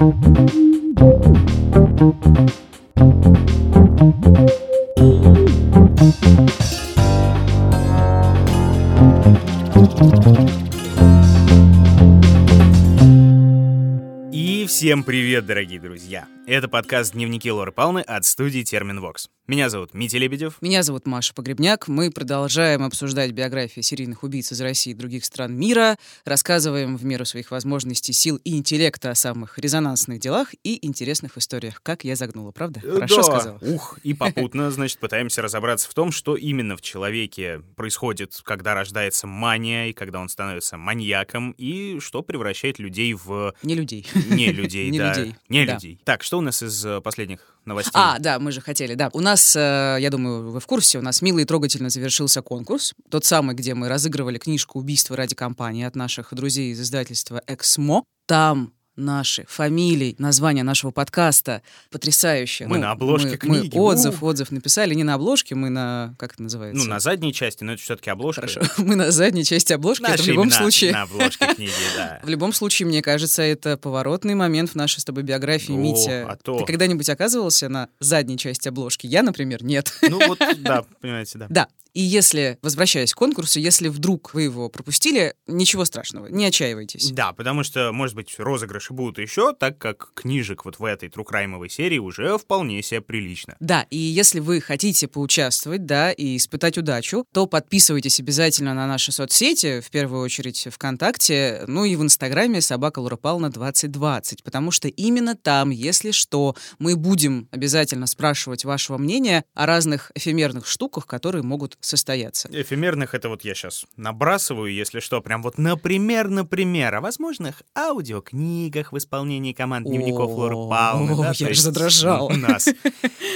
[0.00, 0.06] И
[14.66, 16.26] всем привет, дорогие друзья!
[16.50, 19.30] Это подкаст «Дневники Лоры Палны» от студии Терминвокс.
[19.46, 20.58] Меня зовут Митя Лебедев.
[20.60, 21.88] Меня зовут Маша Погребняк.
[21.88, 27.24] Мы продолжаем обсуждать биографии серийных убийц из России и других стран мира, рассказываем в меру
[27.24, 31.82] своих возможностей, сил и интеллекта о самых резонансных делах и интересных историях.
[31.82, 32.80] Как я загнула, правда?
[32.82, 33.22] Э, Хорошо да.
[33.22, 33.58] сказала?
[33.60, 39.26] Ух, и попутно, значит, пытаемся разобраться в том, что именно в человеке происходит, когда рождается
[39.26, 43.54] мания, и когда он становится маньяком, и что превращает людей в...
[43.62, 44.06] Не людей.
[44.30, 45.14] Не людей, Не да.
[45.14, 46.00] людей, Не людей.
[46.04, 47.92] Так, что у нас из э, последних новостей?
[47.94, 49.10] А, да, мы же хотели, да.
[49.12, 52.94] У нас, э, я думаю, вы в курсе, у нас мило и трогательно завершился конкурс.
[53.08, 58.04] Тот самый, где мы разыгрывали книжку «Убийство ради компании» от наших друзей из издательства «Эксмо».
[58.26, 62.66] Там наши фамилии, название нашего подкаста потрясающе.
[62.66, 64.94] Мы на обложке мы, книги, Мы отзыв, отзыв написали.
[64.94, 66.14] Не на обложке, мы на...
[66.18, 66.84] Как это называется?
[66.84, 68.42] Ну, на задней части, но это все-таки обложка.
[68.42, 68.60] Хорошо.
[68.78, 70.02] Мы на задней части обложки.
[70.02, 70.92] это Наши в любом случае...
[70.92, 72.20] на обложке книги, да.
[72.22, 76.26] В любом случае, мне кажется, это поворотный момент в нашей с тобой биографии, О, Митя.
[76.28, 76.58] а то.
[76.58, 79.06] Ты когда-нибудь оказывался на задней части обложки?
[79.06, 79.92] Я, например, нет.
[80.02, 81.46] Ну вот, да, понимаете, да.
[81.60, 81.68] Да.
[81.94, 87.10] И если, возвращаясь к конкурсу, если вдруг вы его пропустили, ничего страшного, не отчаивайтесь.
[87.12, 91.68] Да, потому что, может быть, розыгрыши будут еще, так как книжек вот в этой трукраймовой
[91.68, 93.56] серии уже вполне себе прилично.
[93.60, 99.12] Да, и если вы хотите поучаствовать, да, и испытать удачу, то подписывайтесь обязательно на наши
[99.12, 104.88] соцсети, в первую очередь ВКонтакте, ну и в Инстаграме собака Лора Павловна 2020, потому что
[104.88, 111.42] именно там, если что, мы будем обязательно спрашивать вашего мнения о разных эфемерных штуках, которые
[111.42, 112.48] могут состояться.
[112.52, 118.92] Эфемерных это вот я сейчас набрасываю, если что, прям вот например, например, о возможных аудиокнигах
[118.92, 121.22] в исполнении команд дневников Лоры Павловны.
[121.22, 122.28] да, я есть задрожала.
[122.28, 122.68] У нас.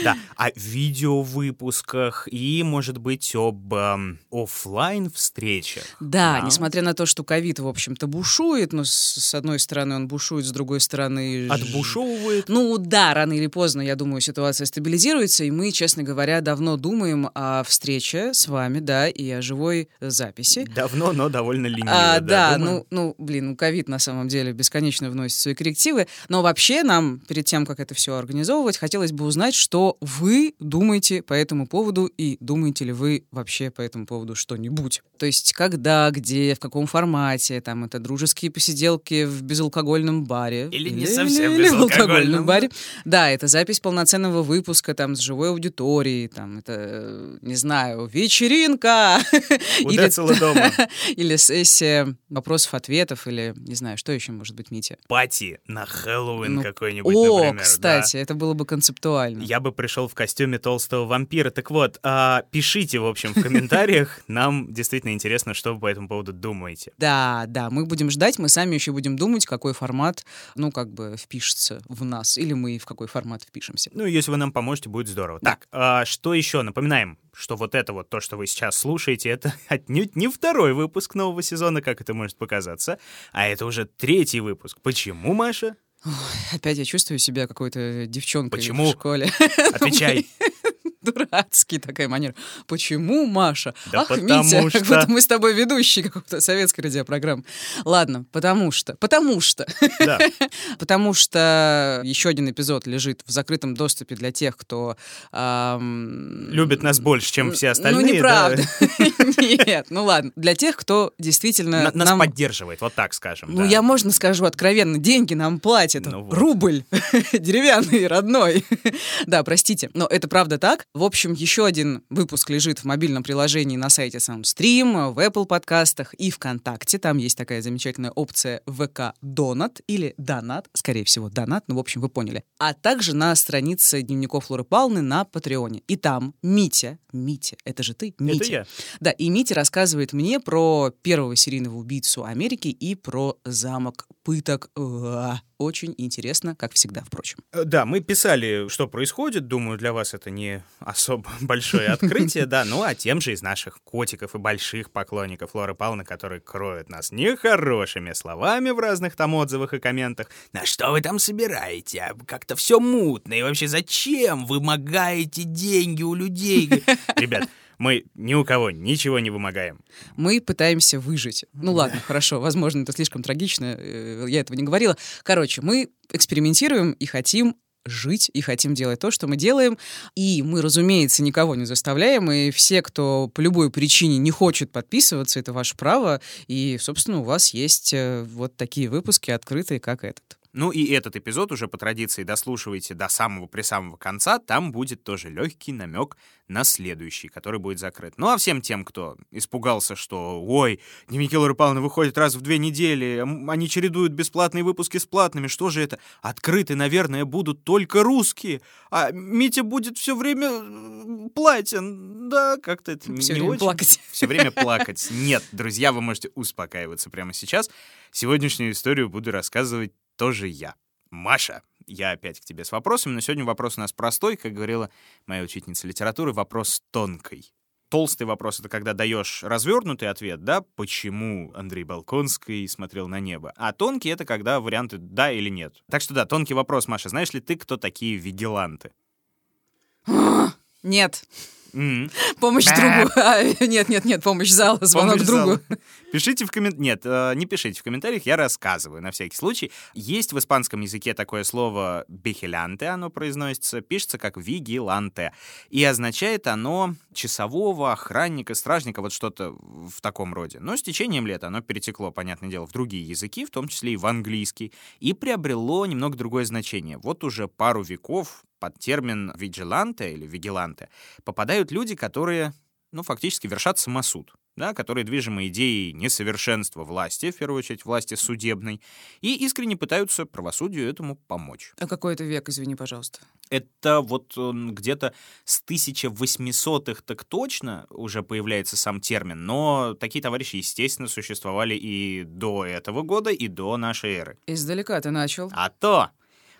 [0.02, 7.24] Да, о видеовыпусках и, может быть, об эм, оффлайн встречах Да, несмотря на то, что
[7.24, 11.48] ковид, в общем-то, бушует, но с, одной стороны он бушует, с другой стороны...
[11.48, 12.48] Отбушевывает.
[12.48, 17.30] Ну да, рано или поздно, я думаю, ситуация стабилизируется, и мы, честно говоря, давно думаем
[17.34, 20.64] о встрече с вами, да, и о живой записи.
[20.74, 21.90] Давно, но довольно лениво.
[21.90, 22.86] А, да, думаю.
[22.90, 26.06] ну, ну, блин, ну, ковид на самом деле бесконечно вносит свои коррективы.
[26.28, 31.22] Но вообще нам, перед тем, как это все организовывать, хотелось бы узнать, что вы думаете
[31.22, 35.02] по этому поводу и думаете ли вы вообще по этому поводу что-нибудь.
[35.24, 40.68] То есть когда, где, в каком формате, там, это дружеские посиделки в безалкогольном баре.
[40.70, 42.10] Или не совсем или в безалкогольном.
[42.10, 42.70] алкогольном баре.
[43.06, 49.18] Да, это запись полноценного выпуска там с живой аудиторией, там, это, э, не знаю, вечеринка.
[49.82, 50.70] У Или дома.
[51.16, 54.98] или сессия вопросов-ответов, или не знаю, что еще может быть, Митя.
[55.08, 57.54] Пати на Хэллоуин Ну, какой-нибудь, О, например.
[57.56, 57.62] да.
[57.62, 59.42] кстати, это было бы концептуально.
[59.42, 61.48] Я бы пришел в костюме толстого вампира.
[61.48, 64.20] Так вот, а, пишите, в общем, в комментариях.
[64.28, 66.92] Нам действительно интересно, что вы по этому поводу думаете.
[66.98, 71.16] Да, да, мы будем ждать, мы сами еще будем думать, какой формат, ну, как бы
[71.18, 73.90] впишется в нас, или мы в какой формат впишемся.
[73.94, 75.38] Ну, если вы нам поможете, будет здорово.
[75.40, 75.52] Да.
[75.52, 76.62] Так, а, что еще?
[76.62, 81.14] Напоминаем, что вот это вот то, что вы сейчас слушаете, это отнюдь не второй выпуск
[81.14, 82.98] нового сезона, как это может показаться,
[83.32, 84.78] а это уже третий выпуск.
[84.82, 85.76] Почему, Маша?
[86.52, 88.86] Опять я чувствую себя какой-то девчонкой Почему?
[88.86, 89.30] в школе.
[89.72, 90.26] Отвечай.
[91.04, 92.34] Дурацкий такая манера.
[92.66, 93.74] Почему, Маша?
[93.92, 97.44] Да Ах, потому Митя, как что- будто мы с тобой ведущие какой-то советской радиопрограммы.
[97.84, 98.96] Ладно, потому что.
[98.96, 99.66] Потому что.
[100.00, 100.18] Да.
[100.78, 104.96] Потому что еще один эпизод лежит в закрытом доступе для тех, кто...
[105.32, 108.00] ам, Любит нас больше, чем все остальные.
[108.02, 108.14] Ну, да.
[108.14, 108.62] неправда.
[109.66, 110.32] Нет, ну ладно.
[110.36, 112.18] Для тех, кто действительно На- Нас нам...
[112.18, 113.50] поддерживает, вот так скажем.
[113.52, 113.64] Ну, да.
[113.66, 116.04] я, можно скажу откровенно, деньги нам платят.
[116.06, 116.34] Ну вот.
[116.36, 116.84] Рубль
[117.32, 118.64] деревянный, родной.
[119.26, 120.86] да, простите, но это правда так.
[120.94, 126.14] В общем, еще один выпуск лежит в мобильном приложении на сайте SoundStream, в Apple подкастах
[126.14, 127.00] и ВКонтакте.
[127.00, 132.00] Там есть такая замечательная опция ВК Донат или Донат, скорее всего, Донат, ну, в общем,
[132.00, 132.44] вы поняли.
[132.60, 135.82] А также на странице дневников Флоры Павловны на Патреоне.
[135.88, 138.44] И там Митя, Митя, это же ты, Митя.
[138.44, 138.66] Это я.
[139.00, 144.70] Да, и Митя рассказывает мне про первого серийного убийцу Америки и про замок пыток.
[145.64, 147.38] Очень интересно, как всегда, впрочем.
[147.52, 149.48] Э, Да, мы писали, что происходит.
[149.48, 152.64] Думаю, для вас это не особо большое открытие, да.
[152.64, 157.10] Ну, а тем же из наших котиков и больших поклонников Лоры Павловны, которые кроют нас
[157.12, 160.28] нехорошими словами в разных там отзывах и комментах.
[160.52, 162.00] На что вы там собираете?
[162.00, 163.34] А Как-то все мутно.
[163.34, 164.46] И вообще зачем?
[164.46, 166.68] Вымогаете деньги у людей.
[167.16, 169.80] Ребят, мы ни у кого ничего не вымогаем.
[170.16, 171.44] Мы пытаемся выжить.
[171.52, 174.96] Ну ладно, хорошо, возможно, это слишком трагично, э, я этого не говорила.
[175.22, 177.56] Короче, мы экспериментируем и хотим
[177.86, 179.78] жить и хотим делать то, что мы делаем.
[180.14, 182.30] И мы, разумеется, никого не заставляем.
[182.30, 186.20] И все, кто по любой причине не хочет подписываться, это ваше право.
[186.46, 190.38] И, собственно, у вас есть э, вот такие выпуски открытые, как этот.
[190.54, 194.38] Ну и этот эпизод уже по традиции дослушивайте до самого при самого конца.
[194.38, 196.16] Там будет тоже легкий намек
[196.46, 198.14] на следующий, который будет закрыт.
[198.18, 200.78] Ну а всем тем, кто испугался, что «Ой,
[201.08, 205.70] дневники Лоры Павловны выходят раз в две недели, они чередуют бесплатные выпуски с платными, что
[205.70, 205.98] же это?
[206.22, 208.60] Открыты, наверное, будут только русские,
[208.92, 212.28] а Митя будет все время платен».
[212.28, 213.58] Да, как-то это все не время очень.
[213.58, 214.00] плакать.
[214.12, 215.08] Все время плакать.
[215.10, 217.68] Нет, друзья, вы можете успокаиваться прямо сейчас.
[218.12, 220.74] Сегодняшнюю историю буду рассказывать тоже я.
[221.10, 224.90] Маша, я опять к тебе с вопросами, но сегодня вопрос у нас простой, как говорила
[225.26, 227.52] моя учительница литературы, вопрос тонкий.
[227.88, 233.52] Толстый вопрос— это когда даешь развернутый ответ, да, почему Андрей Балконский смотрел на небо.
[233.56, 235.82] А тонкий— это когда варианты «да» или «нет».
[235.88, 237.08] Так что да, тонкий вопрос, Маша.
[237.08, 238.90] Знаешь ли ты, кто такие вигиланты?
[240.82, 241.24] Нет.
[242.40, 243.10] Помощь другу.
[243.16, 245.44] А, Нет, нет, нет, помощь зала, звонок Помощь другу.
[245.46, 245.60] зала.
[246.12, 246.80] Пишите в комментариях.
[246.80, 249.72] Нет, э, не пишите в комментариях, я рассказываю на всякий случай.
[249.94, 255.32] Есть в испанском языке такое слово «бихелянте», оно произносится, пишется как «вигиланте».
[255.70, 260.60] И означает оно часового, охранника, стражника, вот что-то в таком роде.
[260.60, 263.96] Но с течением лет оно перетекло, понятное дело, в другие языки, в том числе и
[263.96, 266.98] в английский, и приобрело немного другое значение.
[266.98, 270.88] Вот уже пару веков под термин «виджиланте» или «вигиланте»
[271.22, 272.54] попадают люди, которые,
[272.92, 278.80] ну, фактически вершат самосуд, да, которые движимы идеей несовершенства власти, в первую очередь власти судебной,
[279.20, 281.74] и искренне пытаются правосудию этому помочь.
[281.78, 283.18] А какой это век, извини, пожалуйста?
[283.50, 285.12] Это вот где-то
[285.44, 292.64] с 1800-х так точно уже появляется сам термин, но такие товарищи, естественно, существовали и до
[292.64, 294.38] этого года, и до нашей эры.
[294.46, 295.50] Издалека ты начал.
[295.52, 296.12] А то!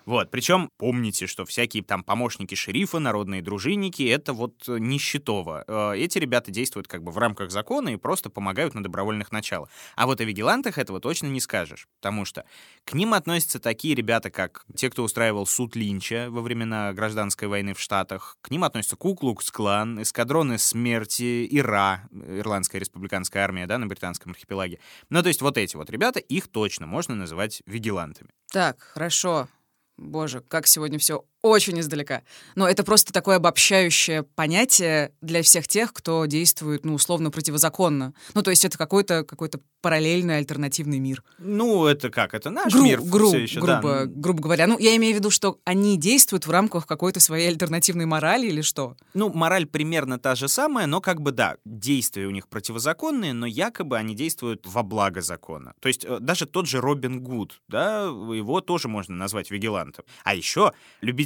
[0.06, 5.64] Вот, причем помните, что всякие там помощники шерифа, народные дружинники— это вот э, нищетово.
[5.66, 9.70] Э, Эти ребята действуют как бы в рамках закона и просто помогают на добровольных началах.
[9.96, 12.44] А вот о вигилантах этого точно не скажешь, потому что
[12.84, 17.74] к ним относятся такие ребята, как те, кто устраивал суд Линча во времена гражданской войны
[17.74, 18.36] в Штатах.
[18.42, 24.80] К ним относятся Куклукс-клан, эскадроны смерти, ИРА, Ирландская республиканская армия, да, на британском архипелаге.
[25.08, 28.30] Ну, то есть вот эти вот ребята, их точно можно называть вигилантами.
[28.50, 29.48] Так, хорошо.
[29.96, 32.22] Боже, как сегодня все очень издалека.
[32.54, 38.14] Но это просто такое обобщающее понятие для всех тех, кто действует, ну, условно, противозаконно.
[38.32, 39.50] Ну, то есть это какой-то какой
[39.82, 41.22] параллельный альтернативный мир.
[41.38, 42.32] Ну, это как?
[42.32, 43.80] Это наш Гру- мир гру- все еще, да.
[43.80, 44.66] грубо, грубо говоря.
[44.66, 48.62] Ну, я имею в виду, что они действуют в рамках какой-то своей альтернативной морали или
[48.62, 48.96] что?
[49.12, 53.44] Ну, мораль примерно та же самая, но как бы, да, действия у них противозаконные, но
[53.44, 55.74] якобы они действуют во благо закона.
[55.80, 60.06] То есть э, даже тот же Робин Гуд, да, его тоже можно назвать вигилантом.
[60.24, 60.72] А еще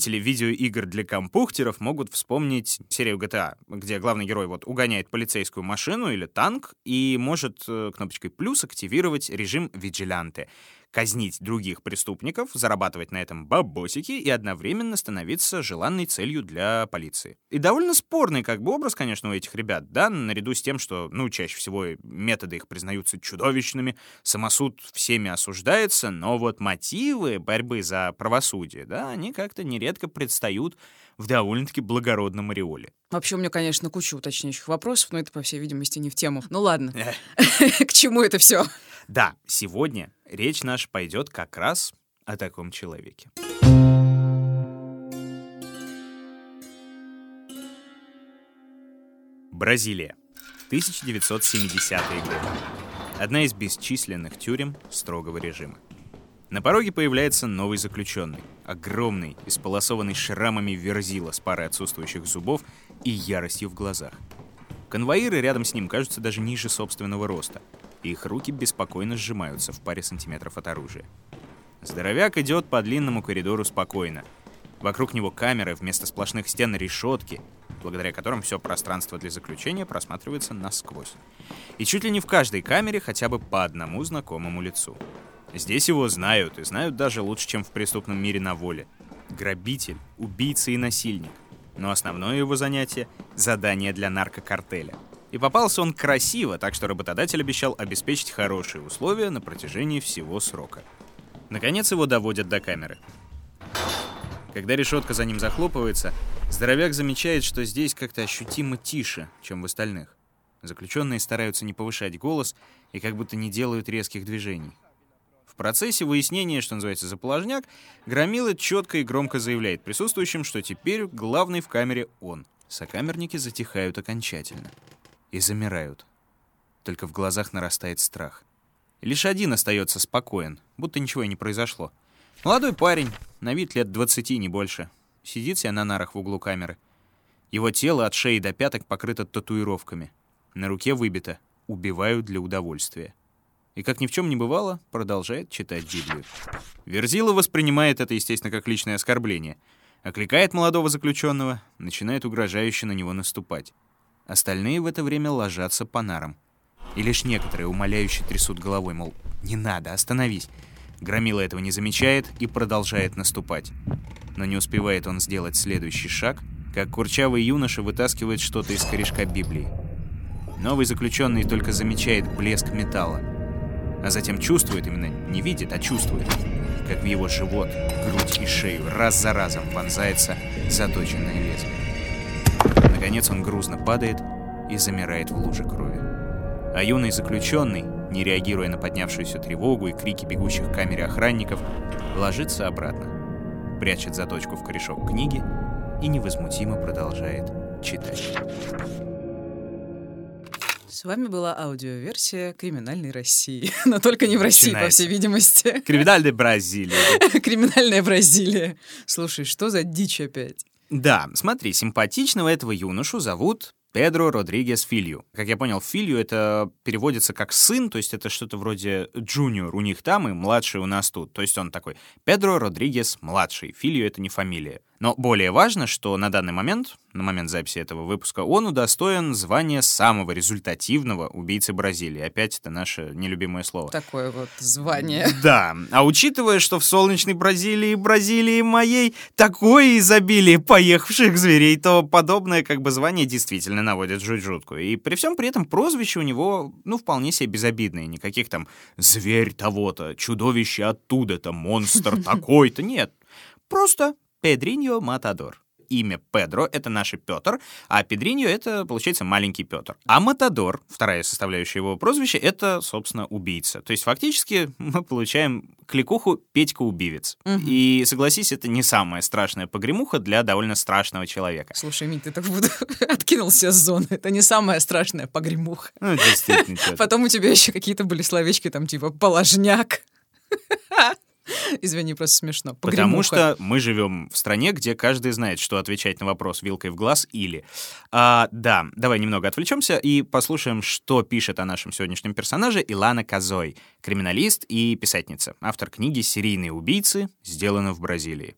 [0.09, 6.11] любители видеоигр для компьютеров могут вспомнить серию GTA, где главный герой вот угоняет полицейскую машину
[6.11, 10.49] или танк и может э, кнопочкой плюс активировать режим vigilante
[10.91, 17.39] казнить других преступников, зарабатывать на этом бабосики и одновременно становиться желанной целью для полиции.
[17.51, 21.09] И довольно спорный как бы образ, конечно, у этих ребят, да, наряду с тем, что,
[21.13, 28.13] ну, чаще всего методы их признаются чудовищными, самосуд всеми осуждается, но вот мотивы борьбы за
[28.13, 30.77] правосудие, да, они как-то нередко предстают
[31.19, 32.93] в довольно-таки благородном ореоле.
[33.11, 36.43] Вообще у меня, конечно, куча уточняющих вопросов, но это, по всей видимости, не в тему.
[36.51, 36.93] Ну ладно,
[37.37, 38.65] к чему это все?
[39.09, 41.95] Да, сегодня речь наша пойдет как раз
[42.27, 43.31] о таком человеке.
[49.51, 50.15] Бразилия.
[50.71, 52.37] 1970-е годы.
[53.19, 55.79] Одна из бесчисленных тюрем строгого режима.
[56.51, 58.41] На пороге появляется новый заключенный.
[58.67, 62.61] Огромный, исполосованный шрамами верзила с парой отсутствующих зубов
[63.05, 64.13] и яростью в глазах.
[64.91, 67.63] Конвоиры рядом с ним кажутся даже ниже собственного роста.
[68.03, 71.05] Их руки беспокойно сжимаются в паре сантиметров от оружия.
[71.83, 74.25] Здоровяк идет по длинному коридору спокойно.
[74.81, 77.41] Вокруг него камеры вместо сплошных стен решетки,
[77.83, 81.15] благодаря которым все пространство для заключения просматривается насквозь.
[81.79, 84.97] И чуть ли не в каждой камере хотя бы по одному знакомому лицу.
[85.55, 88.87] Здесь его знают, и знают даже лучше, чем в преступном мире на воле.
[89.31, 91.33] Грабитель, убийца и насильник.
[91.77, 94.95] Но основное его занятие— задание для наркокартеля.
[95.31, 100.83] И попался он красиво, так что работодатель обещал обеспечить хорошие условия на протяжении всего срока.
[101.51, 102.99] Наконец его доводят до камеры.
[104.55, 106.13] Когда решетка за ним захлопывается,
[106.51, 110.17] здоровяк замечает, что здесь как-то ощутимо тише, чем в остальных.
[110.63, 112.57] Заключенные стараются не повышать голос
[112.93, 114.73] и как будто не делают резких движений.
[115.47, 117.65] В процессе выяснения, что называется, заположняк,
[118.07, 122.47] Громила четко и громко заявляет присутствующим, что теперь главный в камере он.
[122.69, 124.71] Сокамерники затихают окончательно.
[125.31, 126.07] И замирают.
[126.85, 128.45] Только в глазах нарастает страх.
[129.01, 131.93] Лишь один остается спокоен, будто ничего и не произошло.
[132.45, 134.91] Молодой парень, на вид лет 20, не больше.
[135.23, 136.79] Сидит себе на нарах в углу камеры.
[137.51, 140.13] Его тело от шеи до пяток покрыто татуировками.
[140.55, 143.15] На руке выбито «Убиваю для удовольствия».
[143.75, 146.25] И, как ни в чем не бывало, продолжает читать Библию.
[146.85, 149.57] Верзила воспринимает это, естественно, как личное оскорбление.
[150.03, 153.73] Окликает молодого заключенного, начинает угрожающе на него наступать.
[154.29, 156.37] Остальные в это время ложатся по нарам.
[156.97, 160.51] И лишь некоторые умоляюще трясут головой, мол, «Не надо, остановись».
[161.01, 163.73] Громила этого не замечает и продолжает наступать.
[164.37, 166.43] Но не успевает он сделать следующий шаг,
[166.75, 169.67] как курчавый юноша вытаскивает что-то из корешка Библии.
[170.59, 173.21] Новый заключенный только замечает блеск металла,
[174.05, 176.29] а затем чувствует, именно не видит, а чувствует,
[176.87, 177.71] как в его живот,
[178.07, 180.37] грудь и шею раз за разом вонзается
[180.69, 181.88] заточенное лезвие.
[182.99, 184.17] Наконец он грузно падает
[184.69, 186.01] и замирает в луже крови.
[186.75, 191.61] А юный заключенный, не реагируя на поднявшуюся тревогу и крики бегущих к камере охранников,
[192.17, 195.41] ложится обратно, прячет заточку в корешок книги
[196.03, 197.49] и невозмутимо продолжает
[197.85, 198.37] читать.
[200.89, 203.71] С вами была аудиоверсия «Криминальной России».
[203.85, 205.83] Но только не в России, по всей видимости.
[205.87, 206.97] Криминальная Бразилия.
[207.41, 208.77] Криминальная Бразилия.
[209.07, 210.67] Слушай, что за дичь опять?
[210.91, 215.25] Да, смотри, симпатичного этого юношу зовут Педро Родригес Филью.
[215.33, 219.81] Как я понял, Филью это переводится как сын, то есть это что-то вроде джуниор у
[219.81, 221.33] них там и младший у нас тут.
[221.33, 223.73] То есть он такой Педро Родригес младший.
[223.73, 224.81] Филью это не фамилия.
[225.01, 229.81] Но более важно, что на данный момент, на момент записи этого выпуска, он удостоен звания
[229.81, 232.21] самого результативного убийцы Бразилии.
[232.21, 233.91] Опять это наше нелюбимое слово.
[233.91, 235.29] Такое вот звание.
[235.43, 235.77] Да.
[235.93, 242.83] А учитывая, что в солнечной Бразилии, Бразилии моей, такое изобилие поехавших зверей, то подобное как
[242.83, 244.83] бы звание действительно наводит жуть жуткую.
[244.83, 248.09] И при всем при этом прозвище у него, ну, вполне себе безобидные.
[248.09, 252.83] Никаких там «зверь того-то», «чудовище оттуда-то», «монстр такой-то».
[252.83, 253.13] Нет.
[253.69, 255.61] Просто Педриньо Матадор.
[255.89, 259.97] Имя Педро— это наш Петр, а Педриньо— это, получается, маленький Петр.
[260.07, 263.81] А Матадор, вторая составляющая его прозвища, это, собственно, убийца.
[263.81, 267.39] То есть фактически мы получаем кликуху Петька-убивец.
[267.45, 267.63] Угу.
[267.67, 271.73] И, согласись, это не самая страшная погремуха для довольно страшного человека.
[271.75, 272.71] Слушай, Мить, ты так вот
[273.09, 274.07] откинулся с зоны.
[274.11, 275.91] Это не самая страшная погремуха.
[276.01, 276.79] Ну, действительно.
[276.99, 280.03] Потом у тебя еще какие-то были словечки там типа «положняк».
[281.83, 282.75] Извини, просто смешно.
[282.75, 283.05] Погремуха.
[283.05, 286.95] Потому что мы живем в стране, где каждый знает, что отвечать на вопрос вилкой в
[286.95, 287.65] глаз или.
[288.11, 293.77] А, да, давай немного отвлечемся и послушаем, что пишет о нашем сегодняшнем персонаже Илана Казой,
[294.01, 297.29] криминалист и писательница, автор книги «Серийные убийцы.
[297.43, 298.57] Сделано в Бразилии».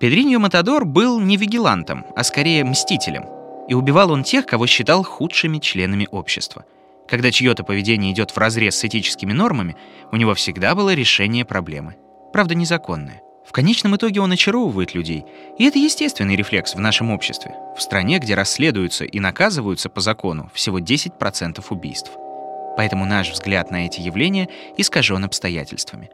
[0.00, 3.24] Педриньо Матадор был не вигилантом, а скорее мстителем.
[3.68, 6.64] И убивал он тех, кого считал худшими членами общества.
[7.08, 9.76] Когда чье-то поведение идет вразрез с этическими нормами,
[10.10, 11.96] у него всегда было решение проблемы
[12.32, 13.22] правда незаконное.
[13.46, 15.24] В конечном итоге он очаровывает людей,
[15.58, 20.50] и это естественный рефлекс в нашем обществе, в стране, где расследуются и наказываются по закону
[20.54, 22.12] всего 10% убийств.
[22.76, 26.10] Поэтому наш взгляд на эти явления искажен обстоятельствами.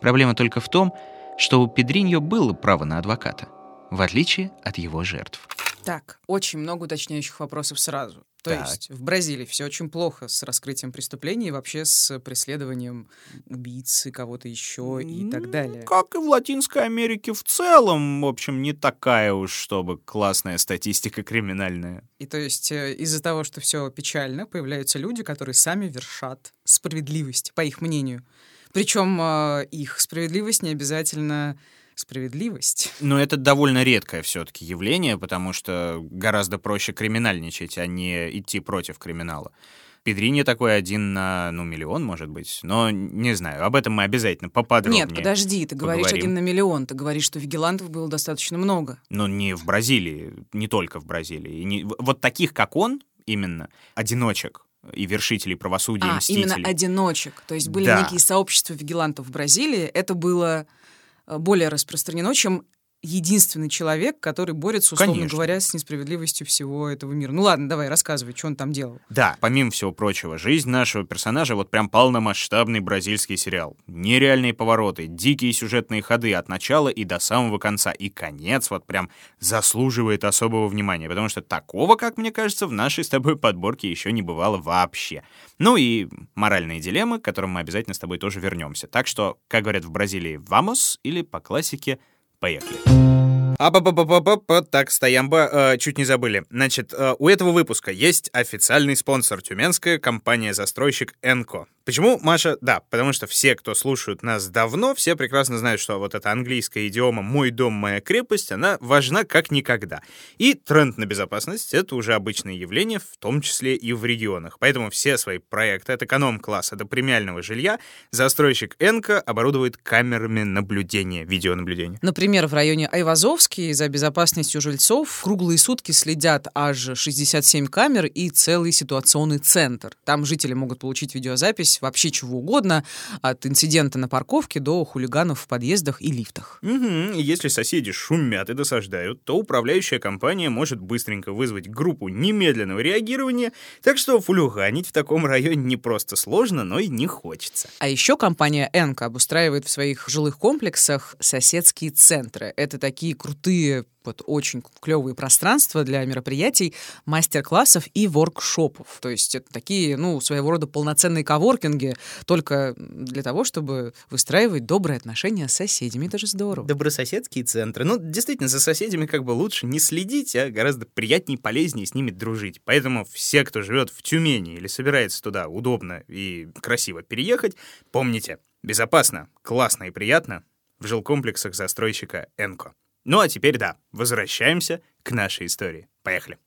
[0.00, 0.92] Проблема только в том,
[1.38, 3.46] что у Педриньо было право на адвоката,
[3.90, 5.46] в отличие от его жертв.
[5.84, 8.24] Так, очень много уточняющих вопросов сразу.
[8.42, 8.68] То так.
[8.68, 13.08] есть в Бразилии все очень плохо с раскрытием преступлений и вообще с преследованием
[13.46, 15.82] убийцы, кого-то еще и так далее.
[15.84, 21.22] Как и в Латинской Америке в целом, в общем, не такая уж, чтобы классная статистика
[21.22, 22.02] криминальная.
[22.18, 27.52] И то есть э, из-за того, что все печально, появляются люди, которые сами вершат справедливость,
[27.54, 28.26] по их мнению.
[28.72, 31.56] Причем э, их справедливость не обязательно
[32.02, 32.92] справедливость.
[33.00, 38.98] Но это довольно редкое все-таки явление, потому что гораздо проще криминальничать, а не идти против
[38.98, 39.52] криминала.
[40.02, 42.58] Педрини такой один на, ну, миллион, может быть.
[42.64, 46.24] Но не знаю, об этом мы обязательно поподробнее Нет, подожди, ты говоришь поговорим.
[46.24, 46.86] один на миллион.
[46.86, 48.98] Ты говоришь, что вигилантов было достаточно много.
[49.10, 51.60] Но не в Бразилии, не только в Бразилии.
[51.60, 56.42] И не, вот таких, как он, именно, одиночек, и вершителей правосудия, а, мстителей.
[56.42, 57.44] именно одиночек.
[57.46, 58.02] То есть были да.
[58.02, 59.84] некие сообщества вигилантов в Бразилии.
[59.84, 60.66] Это было
[61.26, 62.66] более распространено, чем
[63.02, 65.36] единственный человек, который борется, условно Конечно.
[65.36, 67.32] говоря, с несправедливостью всего этого мира.
[67.32, 69.00] Ну ладно, давай, рассказывай, что он там делал.
[69.10, 73.76] Да, помимо всего прочего, жизнь нашего персонажа вот прям полномасштабный бразильский сериал.
[73.86, 77.90] Нереальные повороты, дикие сюжетные ходы от начала и до самого конца.
[77.90, 83.04] И конец вот прям заслуживает особого внимания, потому что такого, как мне кажется, в нашей
[83.04, 85.24] с тобой подборке еще не бывало вообще.
[85.58, 88.86] Ну и моральные дилеммы, к которым мы обязательно с тобой тоже вернемся.
[88.86, 91.98] Так что, как говорят в Бразилии, «vamos» или по классике
[92.42, 92.76] «поехали».
[93.58, 93.70] А
[94.68, 96.44] так, стоямба, э, чуть не забыли.
[96.50, 101.68] Значит, э, у этого выпуска есть официальный спонсор, тюменская компания-застройщик «Энко».
[101.84, 102.56] Почему, Маша?
[102.60, 106.86] Да, потому что все, кто слушают нас давно, все прекрасно знают, что вот эта английская
[106.86, 110.00] идиома «мой дом, моя крепость», она важна как никогда.
[110.38, 114.58] И тренд на безопасность— это уже обычное явление, в том числе и в регионах.
[114.60, 117.80] Поэтому все свои проекты от эконом-класса до премиального жилья
[118.12, 121.98] застройщик «Энко» оборудует камерами наблюдения, видеонаблюдения.
[122.00, 128.70] Например, в районе Айвазовский за безопасностью жильцов круглые сутки следят аж 67 камер и целый
[128.70, 129.96] ситуационный центр.
[130.04, 132.84] Там жители могут получить видеозапись вообще чего угодно,
[133.20, 136.58] от инцидента на парковке до хулиганов в подъездах и лифтах.
[136.62, 137.18] Угу.
[137.18, 143.52] Если соседи шумят и досаждают, то управляющая компания может быстренько вызвать группу немедленного реагирования,
[143.82, 147.68] так что фулюганить в таком районе не просто сложно, но и не хочется.
[147.78, 152.52] А еще компания «Энка» обустраивает в своих жилых комплексах соседские центры.
[152.56, 156.74] Это такие крутые вот очень клевые пространства для мероприятий,
[157.06, 158.98] мастер-классов и воркшопов.
[159.00, 161.94] То есть это такие, ну, своего рода полноценные коворкинги,
[162.26, 166.06] только для того, чтобы выстраивать добрые отношения с соседями.
[166.06, 166.66] Это же здорово.
[166.66, 167.84] Добрососедские центры.
[167.84, 171.94] Ну, действительно, за соседями как бы лучше не следить, а гораздо приятнее и полезнее с
[171.94, 172.60] ними дружить.
[172.64, 177.56] Поэтому все, кто живет в Тюмени или собирается туда удобно и красиво переехать,
[177.90, 180.44] помните, безопасно, классно и приятно
[180.78, 182.74] в жилкомплексах застройщика «Энко».
[183.04, 185.88] Ну а теперь да, возвращаемся к нашей истории.
[186.02, 186.38] Поехали.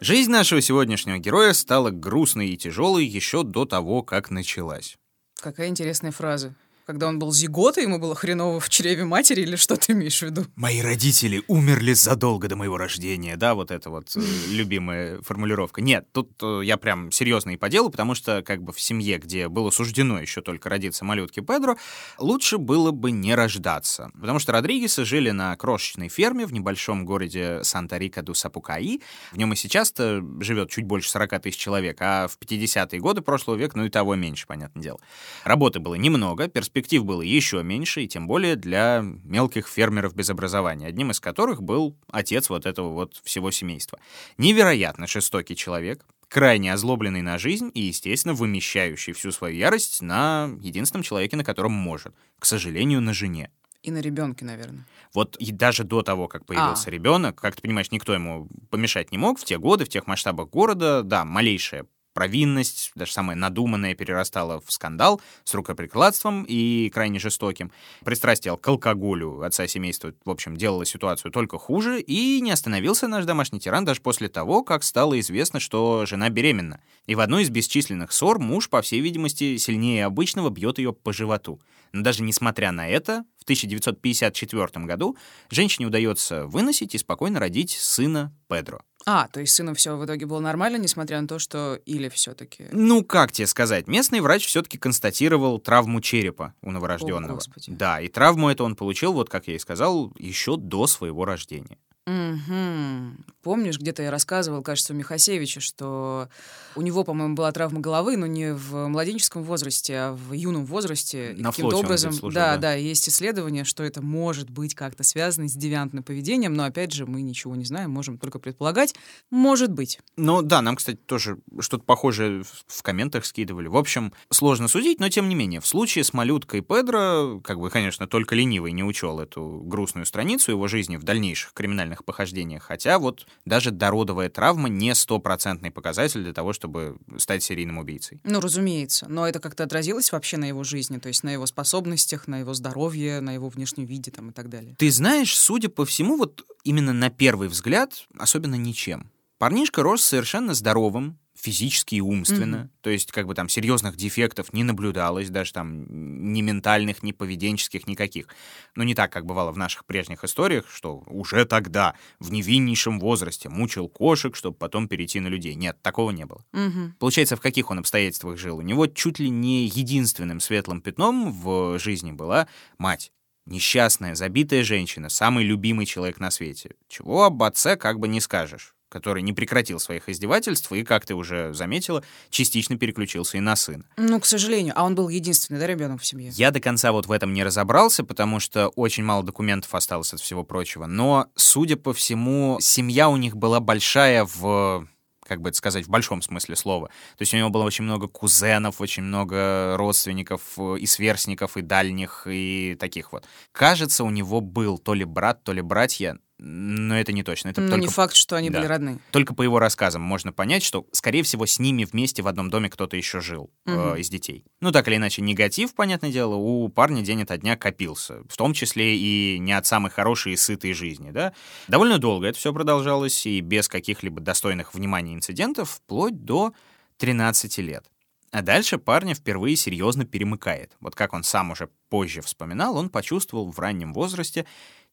[0.00, 4.98] Жизнь нашего сегодняшнего героя стала грустной и тяжелой еще до того, как началась.
[5.40, 6.54] Какая интересная фраза.
[6.86, 10.22] Когда он был зиготой, ему было хреново в чреве матери, или что ты имеешь в
[10.22, 10.44] виду?
[10.54, 15.80] Мои родители умерли задолго до моего рождения, да, вот это вот э, любимая формулировка.
[15.80, 19.16] Нет, тут э, я прям серьезно и по делу, потому что как бы в семье,
[19.16, 21.78] где было суждено еще только родиться малютке Педро,
[22.18, 27.60] лучше было бы не рождаться, потому что Родригесы жили на крошечной ферме в небольшом городе
[27.62, 29.00] Санта-Рика-ду-Сапукаи.
[29.32, 33.56] В нем и сейчас-то живет чуть больше 40 тысяч человек, а в 50-е годы прошлого
[33.56, 34.98] века, ну и того меньше, понятное дело.
[35.44, 40.88] Работы было немного, перспектив было еще меньше, и тем более для мелких фермеров без образования,
[40.88, 44.00] одним из которых был отец вот этого вот всего семейства.
[44.38, 51.04] Невероятно жестокий человек, крайне озлобленный на жизнь и, естественно, вымещающий всю свою ярость на единственном
[51.04, 52.12] человеке, на котором может.
[52.40, 53.50] К сожалению, на жене.
[53.84, 54.84] И на ребенке, наверное.
[55.12, 56.90] Вот и даже до того, как появился А.
[56.90, 60.48] ребенок, как ты понимаешь, никто ему помешать не мог в те годы, в тех масштабах
[60.48, 67.70] города, да, малейшая провинность, даже самая надуманная, перерастала в скандал с рукоприкладством и крайне жестоким.
[68.04, 73.24] Пристрастие к алкоголю отца семейства, в общем, делало ситуацию только хуже, и не остановился наш
[73.26, 76.80] домашний тиран даже после того, как стало известно, что жена беременна.
[77.06, 81.12] И в одной из бесчисленных ссор муж, по всей видимости, сильнее обычного бьет ее по
[81.12, 81.60] животу.
[81.92, 85.16] Но даже несмотря на это, в 1954 году
[85.50, 88.80] женщине удается выносить и спокойно родить сына Педро.
[89.06, 92.68] А, то есть сыну все в итоге было нормально, несмотря на то, что или все-таки...
[92.72, 97.34] Ну, как тебе сказать, местный врач все-таки констатировал травму черепа у новорожденного.
[97.34, 97.70] Господи.
[97.70, 101.78] да, и травму эту он получил, вот как я и сказал, еще до своего рождения.
[102.06, 103.24] Угу.
[103.42, 106.28] Помнишь, где-то я рассказывал, кажется, у Михасевича, что
[106.76, 111.32] у него, по-моему, была травма головы, но не в младенческом возрасте, а в юном возрасте.
[111.32, 112.60] И На каким-то флоте он образом, служил, да, да.
[112.60, 117.06] да, есть исследование, что это может быть как-то связано с девиантным поведением, но опять же
[117.06, 118.94] мы ничего не знаем, можем только предполагать.
[119.30, 120.00] Может быть.
[120.16, 123.68] Ну да, нам, кстати, тоже что-то похожее в комментах скидывали.
[123.68, 127.70] В общем, сложно судить, но тем не менее, в случае с малюткой Педро, как бы,
[127.70, 132.98] конечно, только ленивый не учел эту грустную страницу его жизни в дальнейших криминальных похождениях, хотя
[132.98, 138.20] вот даже дородовая травма не стопроцентный показатель для того, чтобы стать серийным убийцей.
[138.24, 139.06] Ну, разумеется.
[139.08, 142.54] Но это как-то отразилось вообще на его жизни, то есть на его способностях, на его
[142.54, 144.74] здоровье, на его внешнем виде там, и так далее.
[144.78, 149.10] Ты знаешь, судя по всему, вот именно на первый взгляд, особенно ничем.
[149.38, 152.58] Парнишка рос совершенно здоровым, физически и умственно.
[152.58, 152.70] Мгм.
[152.80, 157.86] То есть, как бы там серьезных дефектов не наблюдалось, даже там ни ментальных, ни поведенческих,
[157.86, 158.28] никаких.
[158.76, 163.48] Но не так, как бывало в наших прежних историях, что уже тогда, в невиннейшем возрасте,
[163.48, 165.54] мучил кошек, чтобы потом перейти на людей.
[165.54, 166.44] Нет, такого не было.
[166.52, 166.94] Мгм.
[166.98, 168.58] Получается, в каких он обстоятельствах жил?
[168.58, 172.46] У него чуть ли не единственным светлым пятном в жизни была
[172.78, 173.10] мать.
[173.46, 176.76] Несчастная, забитая женщина, самый любимый человек на свете.
[176.88, 181.16] Чего об отце как бы не скажешь, который не прекратил своих издевательств и, как ты
[181.16, 183.84] уже заметила, частично переключился и на сына.
[183.96, 184.72] Ну, к сожалению.
[184.76, 186.30] А он был единственный, да, ребенок в семье?
[186.36, 190.20] Я до конца вот в этом не разобрался, потому что очень мало документов осталось от
[190.20, 190.86] всего прочего.
[190.86, 194.86] Но, судя по всему, семья у них была большая в
[195.26, 196.88] как бы это сказать, в большом смысле слова.
[196.88, 201.62] То есть у него было очень много кузенов, очень много родственников э, и сверстников, и
[201.62, 203.24] дальних, и таких вот.
[203.50, 207.48] Кажется, у него был то ли брат, то ли братья, но это не точно.
[207.50, 208.58] Это Ну, только не факт, что они Да.
[208.58, 208.98] были родные.
[209.12, 212.68] только по его рассказам можно понять, что, скорее всего, с ними вместе в одном доме
[212.68, 213.96] кто-то еще жил э, Мгм.
[213.96, 214.44] из детей.
[214.60, 218.22] Ну, так или иначе, негатив, понятное дело, у парня день ото дня копился.
[218.28, 221.32] В том числе и не от самой хорошей и сытой жизни, да.
[221.68, 226.52] Довольно долго это все продолжалось, и без каких-либо достойных внимания инцидентов, вплоть до
[226.98, 227.86] 13 лет.
[228.32, 230.72] А дальше парня впервые серьезно перемыкает.
[230.80, 234.44] Вот как он сам уже позже вспоминал, он почувствовал в раннем возрасте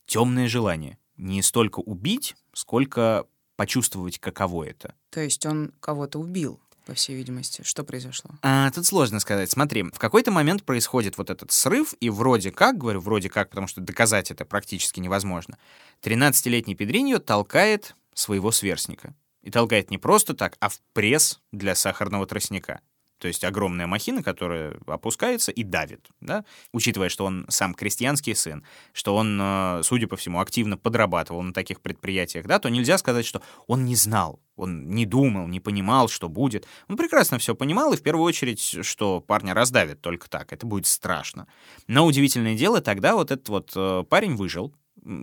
[0.05, 0.97] темное желание.
[1.21, 4.95] Не столько убить, сколько почувствовать, каково это.
[5.11, 7.61] То есть он кого-то убил, по всей видимости.
[7.63, 8.31] Что произошло?
[8.41, 9.51] А, тут сложно сказать.
[9.51, 13.67] Смотри, в какой-то момент происходит вот этот срыв, и вроде как, говорю вроде как, потому
[13.67, 15.59] что доказать это практически невозможно,
[16.01, 19.13] 13-летний Педриньо толкает своего сверстника.
[19.43, 22.81] И толкает не просто так, а в пресс для сахарного тростника.
[23.21, 26.43] То есть огромная махина, которая опускается и давит, да?
[26.73, 31.53] Учитывая, что он сам крестьянский сын, что он, э, судя по всему, активно подрабатывал на
[31.53, 36.07] таких предприятиях, да, то нельзя сказать, что он не знал, он не думал, не понимал,
[36.07, 36.65] что будет.
[36.87, 40.87] Он прекрасно все понимал, и в первую очередь, что парня раздавит только так, это будет
[40.87, 41.45] страшно.
[41.85, 44.73] Но удивительное дело, тогда вот этот вот э, парень выжил,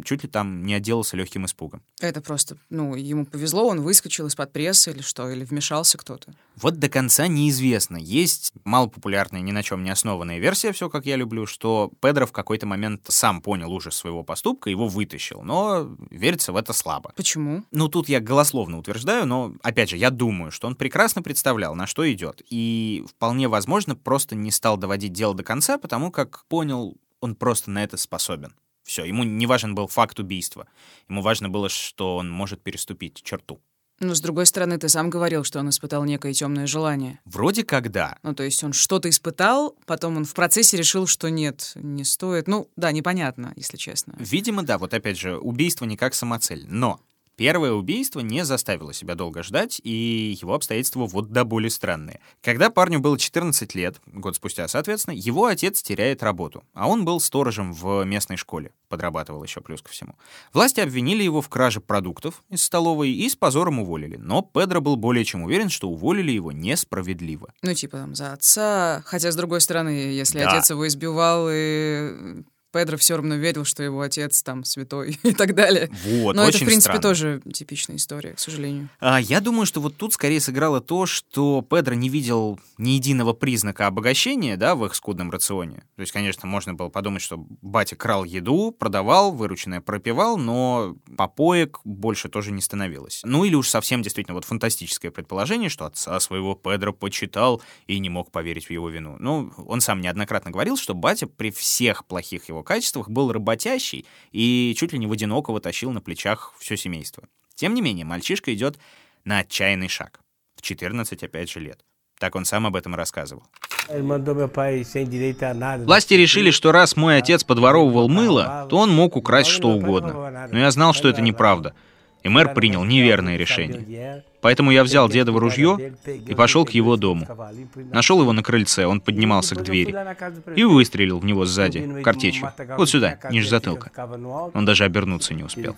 [0.04, 1.82] чуть ли там не отделался легким испугом.
[2.00, 6.34] Это просто, ну, ему повезло, он выскочил из-под прессы или что, или вмешался кто-то.
[6.56, 7.96] Вот до конца неизвестно.
[7.96, 12.32] Есть малопопулярная, ни на чем не основанная версия, все как я люблю, что Педро в
[12.32, 17.12] какой-то момент сам понял ужас своего поступка, его вытащил, но верится в это слабо.
[17.16, 17.64] Почему?
[17.70, 21.86] Ну, тут я голословно утверждаю, но, опять же, я думаю, что он прекрасно представлял, на
[21.86, 26.96] что идет, и вполне возможно, просто не стал доводить дело до конца, потому как понял,
[27.20, 28.54] он просто на это способен.
[28.88, 30.66] Все, ему не важен был факт убийства.
[31.10, 33.60] Ему важно было, что он может переступить черту.
[34.00, 37.20] Ну, с другой стороны, ты сам говорил, что он испытал некое темное желание.
[37.26, 41.28] Вроде как да, Ну, то есть он что-то испытал, потом он в процессе решил, что
[41.28, 42.48] нет, не стоит.
[42.48, 44.14] Ну, да, непонятно, если честно.
[44.18, 46.64] Видимо, да, вот опять же, убийство не как самоцель.
[46.66, 46.98] Но
[47.38, 52.20] первое убийство не заставило себя долго ждать, и его обстоятельства вот до боли странные.
[52.42, 57.20] Когда парню было 14 лет, год спустя, соответственно, его отец теряет работу, а он был
[57.20, 60.16] сторожем в местной школе, подрабатывал еще плюс ко всему.
[60.52, 64.96] Власти обвинили его в краже продуктов из столовой и с позором уволили, но Педро был
[64.96, 67.52] более чем уверен, что уволили его несправедливо.
[67.62, 69.02] Ну, типа там за отца.
[69.06, 70.50] Хотя, с другой стороны, если Да.
[70.50, 75.54] отец его избивал, и Педро все равно верил, что его отец там святой и так
[75.54, 75.90] далее.
[76.04, 77.00] Вот, Но это, очень в принципе, странно.
[77.02, 78.88] тоже типичная история, к сожалению.
[79.00, 83.32] А, Я думаю, что вот тут скорее сыграло то, что Педро не видел ни единого
[83.32, 85.82] признака обогащения да, в их скудном рационе.
[85.96, 91.80] То есть, конечно, можно было подумать, что батя крал еду, продавал, вырученное пропивал, но попоек
[91.84, 93.22] больше тоже не становилось.
[93.24, 98.10] Ну или уж совсем действительно вот фантастическое предположение, что отца своего Педро почитал и не
[98.10, 99.16] мог поверить в его вину.
[99.18, 104.74] Ну, он сам неоднократно говорил, что батя при всех плохих его качествах был работящий и
[104.76, 107.24] чуть ли не в одинокого тащил на плечах все семейство.
[107.54, 108.78] Тем не менее, мальчишка идет
[109.24, 110.20] на отчаянный шаг.
[110.56, 111.80] В 14, опять же, лет.
[112.18, 113.44] Так он сам об этом рассказывал.
[115.84, 120.48] Власти решили, что раз мой отец подворовывал мыло, то он мог украсть что угодно.
[120.52, 121.74] Но я знал, что это неправда.
[122.22, 124.24] И мэр принял неверное решение.
[124.40, 127.26] Поэтому я взял дедово ружье и пошел к его дому.
[127.74, 129.94] Нашел его на крыльце, он поднимался к двери
[130.56, 132.52] и выстрелил в него сзади, картечью.
[132.76, 133.90] Вот сюда, ниже затылка.
[134.54, 135.76] Он даже обернуться не успел.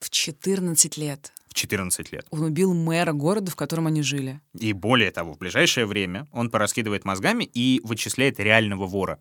[0.00, 2.26] В 14 лет В 14 лет.
[2.30, 4.40] он убил мэра города, в котором они жили.
[4.56, 9.18] И более того, в ближайшее время он пораскидывает мозгами и вычисляет реального вора.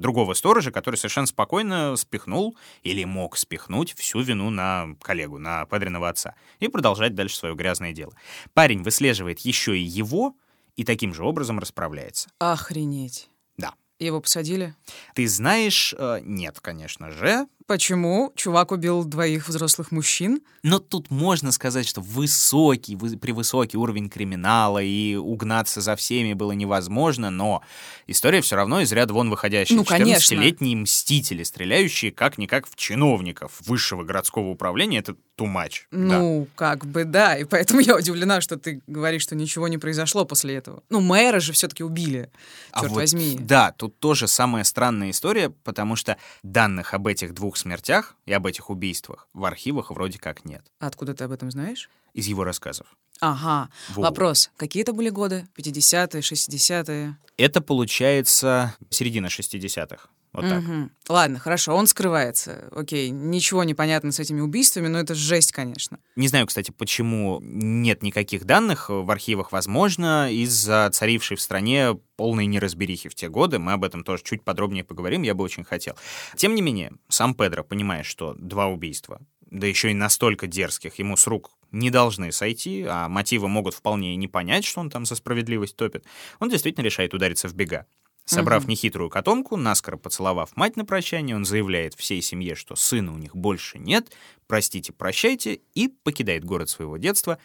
[0.00, 6.08] Другого сторожа, который совершенно спокойно спихнул или мог спихнуть всю вину на коллегу, на Педриного
[6.08, 8.14] отца, и продолжать дальше свое грязное дело.
[8.54, 10.34] Парень выслеживает еще и его,
[10.74, 12.30] и таким же образом расправляется.
[12.38, 13.28] Охренеть.
[13.58, 13.74] Да.
[13.98, 14.74] Его посадили?
[15.14, 18.32] Ты знаешь, э, нет, конечно же, Почему?
[18.34, 20.40] Чувак убил двоих взрослых мужчин.
[20.64, 26.50] Но тут можно сказать, что высокий, вы, превысокий уровень криминала, и угнаться за всеми было
[26.50, 27.62] невозможно, но
[28.08, 29.78] история все равно из ряда вон выходящая.
[29.78, 30.34] Ну, конечно.
[30.34, 35.86] 14-летние мстители, стреляющие как-никак в чиновников высшего городского управления, это тумач.
[35.90, 36.50] Ну, да.
[36.54, 40.54] как бы да, и поэтому я удивлена, что ты говоришь, что ничего не произошло после
[40.54, 40.82] этого.
[40.90, 42.30] Ну, мэра же все-таки убили,
[42.74, 43.38] черт а вот, возьми.
[43.40, 48.46] Да, тут тоже самая странная история, потому что данных об этих двух смертях и об
[48.46, 50.62] этих убийствах в архивах вроде как нет.
[50.78, 51.88] Откуда ты об этом знаешь?
[52.12, 52.86] Из его рассказов.
[53.20, 53.70] Ага.
[53.94, 54.02] Во.
[54.02, 54.50] Вопрос.
[54.58, 55.48] Какие это были годы?
[55.56, 57.16] 50-е, 60-е?
[57.38, 60.08] Это получается середина 60-х.
[60.32, 60.62] Вот так.
[60.62, 60.90] Угу.
[61.08, 62.68] Ладно, хорошо, он скрывается.
[62.70, 65.98] Окей, ничего не понятно с этими убийствами, но это жесть, конечно.
[66.14, 69.50] Не знаю, кстати, почему нет никаких данных в архивах.
[69.50, 73.58] Возможно, из-за царившей в стране полной неразберихи в те годы.
[73.58, 75.96] Мы об этом тоже чуть подробнее поговорим, я бы очень хотел.
[76.36, 81.16] Тем не менее, сам Педро, понимая, что два убийства, да еще и настолько дерзких, ему
[81.16, 85.06] с рук не должны сойти, а мотивы могут вполне и не понять, что он там
[85.06, 86.04] за справедливость топит,
[86.38, 87.86] он действительно решает удариться в бега.
[88.30, 88.70] Собрав угу.
[88.70, 93.34] нехитрую котомку, наскоро поцеловав мать на прощание, он заявляет всей семье, что сына у них
[93.34, 94.12] больше нет,
[94.46, 97.38] простите, прощайте, и покидает город своего детства,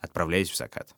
[0.00, 0.94] отправляясь в закат.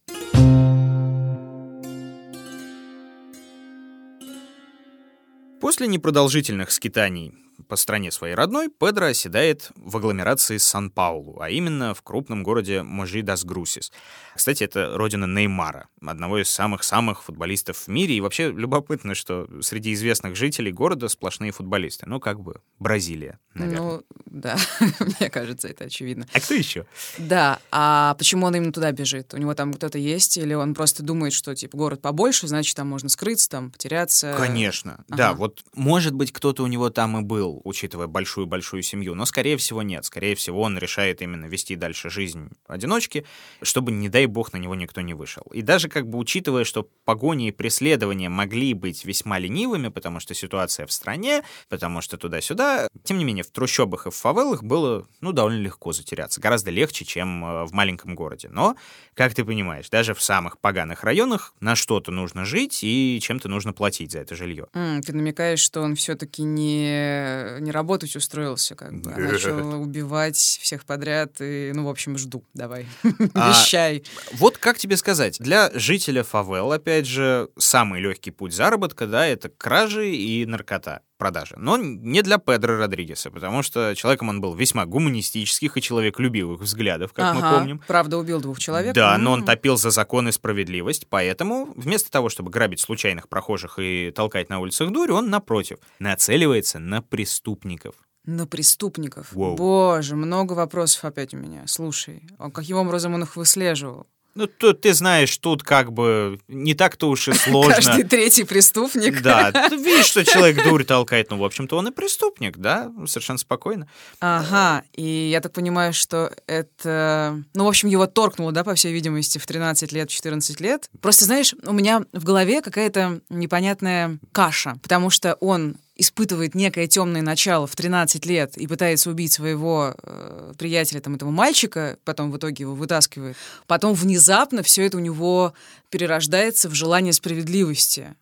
[5.59, 7.33] После непродолжительных скитаний
[7.68, 13.92] по стране своей родной, Педро оседает в агломерации Сан-Паулу, а именно в крупном городе Можи-дас-Грусис.
[14.35, 18.14] Кстати, это родина Неймара, одного из самых-самых футболистов в мире.
[18.14, 22.07] И вообще любопытно, что среди известных жителей города сплошные футболисты.
[22.09, 23.81] Ну, как бы Бразилия, наверное.
[23.81, 24.57] Ну, да,
[25.18, 26.27] мне кажется, это очевидно.
[26.33, 26.87] А кто еще?
[27.18, 29.35] Да, а почему он именно туда бежит?
[29.35, 30.38] У него там кто-то есть?
[30.38, 34.35] Или он просто думает, что, типа, город побольше, значит, там можно скрыться, там, потеряться?
[34.37, 35.16] Конечно, ага.
[35.16, 35.33] да.
[35.35, 39.83] Вот, может быть, кто-то у него там и был, учитывая большую-большую семью, но, скорее всего,
[39.83, 40.05] нет.
[40.05, 43.25] Скорее всего, он решает именно вести дальше жизнь одиночки,
[43.63, 45.43] чтобы, не дай бог, на него никто не вышел.
[45.53, 50.35] И даже как бы учитывая, что погони и преследования могли быть весьма ленивыми, потому что
[50.35, 55.07] ситуация в стране, потому что туда-сюда, тем не менее, в трущобах и в фавелах было,
[55.21, 56.41] ну, довольно легко затеряться.
[56.41, 58.49] Гораздо легче, чем э, в маленьком городе.
[58.51, 58.77] Но,
[59.15, 63.73] как ты понимаешь, даже в самых поганых районах на что-то нужно жить и чем-то нужно
[63.73, 64.67] платить за это жилье.
[64.73, 70.37] Mm, ты намекаешь, что он все-таки не не работать устроился, как бы, а начал убивать
[70.37, 72.87] всех подряд, и, ну, в общем, жду, давай,
[73.35, 74.05] а, вещай.
[74.33, 79.48] Вот как тебе сказать, для жителя фавел, опять же, самый легкий путь заработка, да, это
[79.48, 81.55] кражи и наркота продажи.
[81.59, 87.13] Но не для Педро Родригеса, потому что человеком он был весьма гуманистических и человеколюбивых взглядов,
[87.13, 87.83] как ага, мы помним.
[87.87, 88.95] Правда, убил двух человек.
[88.95, 93.79] Да, но он топил за закон и справедливость, поэтому вместо того, чтобы грабить случайных прохожих
[93.79, 97.95] и толкать на улицах дурь, он, напротив, нацеливается на преступников.
[98.25, 99.33] На преступников?
[99.33, 99.57] Воу.
[99.57, 101.63] Боже, много вопросов опять у меня.
[101.67, 104.07] Слушай, а каким образом он их выслеживал?
[104.35, 107.75] Ну, тут ты знаешь, тут как бы не так-то уж и сложно.
[107.75, 109.23] Каждый третий преступник.
[109.23, 113.38] Да, ты видишь, что человек дурь толкает, ну, в общем-то, он и преступник, да, совершенно
[113.38, 113.88] спокойно.
[114.21, 117.43] Ага, и я так понимаю, что это...
[117.55, 120.88] Ну, в общем, его торкнуло, да, по всей видимости, в 13 лет, 14 лет.
[121.01, 127.23] Просто, знаешь, у меня в голове какая-то непонятная каша, потому что он испытывает некое темное
[127.23, 132.39] начало в 13 лет и пытается убить своего э, приятеля, там, этого мальчика, потом в
[132.39, 133.37] итоге его вытаскивает,
[133.67, 135.53] потом внезапно все это у него
[135.91, 138.15] перерождается в желание справедливости.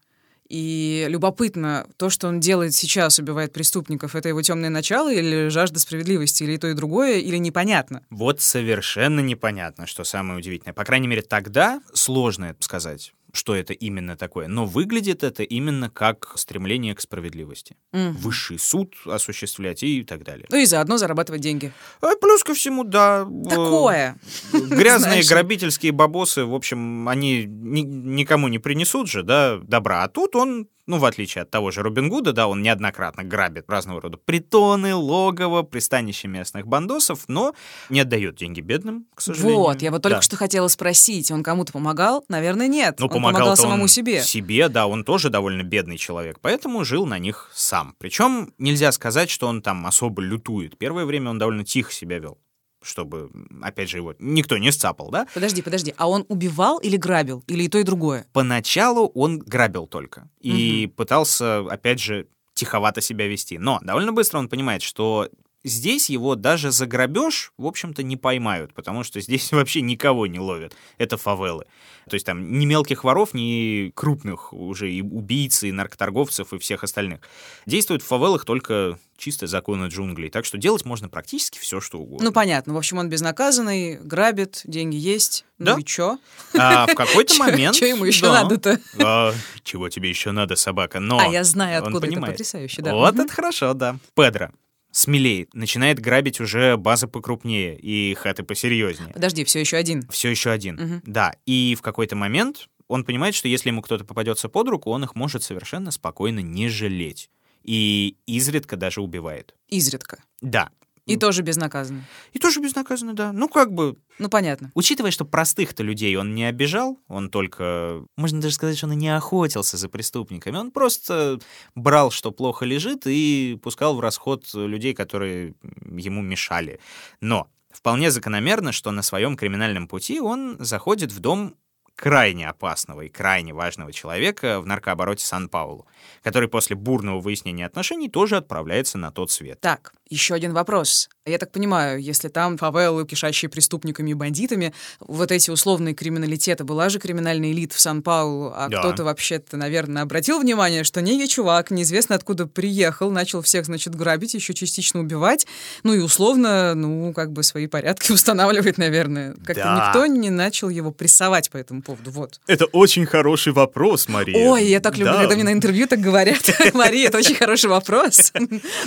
[0.48, 5.78] И любопытно, то, что он делает сейчас, убивает преступников, это его темное начало или жажда
[5.78, 8.02] справедливости, или то и другое, или непонятно?
[8.08, 10.72] Вот совершенно непонятно, что самое удивительное.
[10.72, 15.90] По крайней мере, тогда сложно это сказать что это именно такое, но выглядит это именно
[15.90, 17.76] как стремление к справедливости.
[17.92, 18.12] Mm.
[18.12, 20.46] Высший суд осуществлять и так далее.
[20.50, 21.72] Ну и заодно зарабатывать деньги.
[22.00, 23.26] А плюс ко всему, да.
[23.48, 24.18] Такое.
[24.52, 30.04] Грязные грабительские бабосы, в общем, они ни, никому не принесут же, да, добра.
[30.04, 33.68] А тут он ну, в отличие от того же Робин Гуда, да, он неоднократно грабит
[33.68, 37.54] разного рода притоны, логово, пристанище местных бандосов, но
[37.90, 39.58] не отдает деньги бедным, к сожалению.
[39.58, 40.22] Вот, я вот только да.
[40.22, 42.24] что хотела спросить, он кому-то помогал?
[42.28, 42.98] Наверное, нет.
[42.98, 44.22] Ну, он помогал, помогал самому он себе.
[44.22, 47.94] Себе, да, он тоже довольно бедный человек, поэтому жил на них сам.
[47.98, 50.78] Причем нельзя сказать, что он там особо лютует.
[50.78, 52.38] Первое время он довольно тихо себя вел
[52.82, 53.30] чтобы,
[53.62, 55.26] опять же, его никто не сцапал, да?
[55.34, 57.42] Подожди, подожди, а он убивал или грабил?
[57.46, 58.26] Или и то, и другое?
[58.32, 60.28] Поначалу он грабил только.
[60.40, 60.96] И угу.
[60.96, 63.58] пытался, опять же, тиховато себя вести.
[63.58, 65.28] Но довольно быстро он понимает, что
[65.64, 70.38] Здесь его даже за грабеж, в общем-то, не поймают, потому что здесь вообще никого не
[70.38, 70.74] ловят.
[70.98, 71.64] Это фавелы.
[72.08, 76.84] То есть там ни мелких воров, ни крупных уже и убийц, и наркоторговцев, и всех
[76.84, 77.20] остальных.
[77.66, 80.30] Действуют в фавелах только чисто законы джунглей.
[80.30, 82.24] Так что делать можно практически все, что угодно.
[82.24, 82.72] Ну, понятно.
[82.72, 85.44] В общем, он безнаказанный, грабит, деньги есть.
[85.58, 85.74] Да.
[85.74, 86.18] Ну и чё?
[86.56, 87.74] А в какой-то момент...
[87.74, 88.80] Что ему еще надо-то?
[88.98, 91.00] А, чего тебе еще надо, собака?
[91.00, 92.94] Но А я знаю, откуда это потрясающе, да.
[92.94, 93.98] Вот это хорошо, да.
[94.14, 94.50] Педро
[94.90, 99.12] смелеет, начинает грабить уже базы покрупнее и хаты посерьезнее.
[99.12, 100.08] Подожди, все еще один.
[100.08, 100.76] Все еще один.
[100.76, 101.02] Мгм.
[101.04, 101.32] Да.
[101.46, 105.14] И в какой-то момент он понимает, что если ему кто-то попадется под руку, он их
[105.14, 107.30] может совершенно спокойно не жалеть.
[107.62, 109.54] И изредка даже убивает.
[109.68, 110.22] Изредка.
[110.40, 110.70] Да.
[111.08, 112.04] И тоже безнаказанно.
[112.32, 113.32] И тоже безнаказанно, да.
[113.32, 114.70] Ну, как бы, Ну, понятно.
[114.74, 118.96] Учитывая, что простых-то людей он не обижал, он только, можно даже сказать, что он и
[118.96, 121.38] не охотился за преступниками, он просто
[121.74, 125.54] брал, что плохо лежит, и пускал в расход людей, которые
[125.90, 126.80] ему мешали.
[127.20, 131.54] Но вполне закономерно, что на своем криминальном пути он заходит в дом
[131.98, 135.84] крайне опасного и крайне важного человека в наркообороте Сан-Паулу,
[136.22, 139.58] который после бурного выяснения отношений тоже отправляется на тот свет.
[139.60, 141.08] Так, еще один вопрос.
[141.26, 146.88] Я так понимаю, если там фавелы, кишащие преступниками и бандитами, вот эти условные криминалитеты, была
[146.88, 148.78] же криминальная элита в Сан-Паулу, а Да.
[148.78, 154.34] кто-то вообще-то, наверное, обратил внимание, что некий чувак, неизвестно откуда приехал, начал всех, значит, грабить,
[154.34, 155.46] еще частично убивать,
[155.82, 159.34] ну и условно, ну, как бы свои порядки устанавливает, наверное.
[159.44, 159.86] Как-то Да.
[159.88, 162.40] никто не начал его прессовать по этому поводу, вот.
[162.46, 164.50] Это очень хороший вопрос, Мария.
[164.50, 166.42] Ой, я так люблю, когда мне на интервью так говорят.
[166.74, 168.32] Мария, это очень хороший вопрос.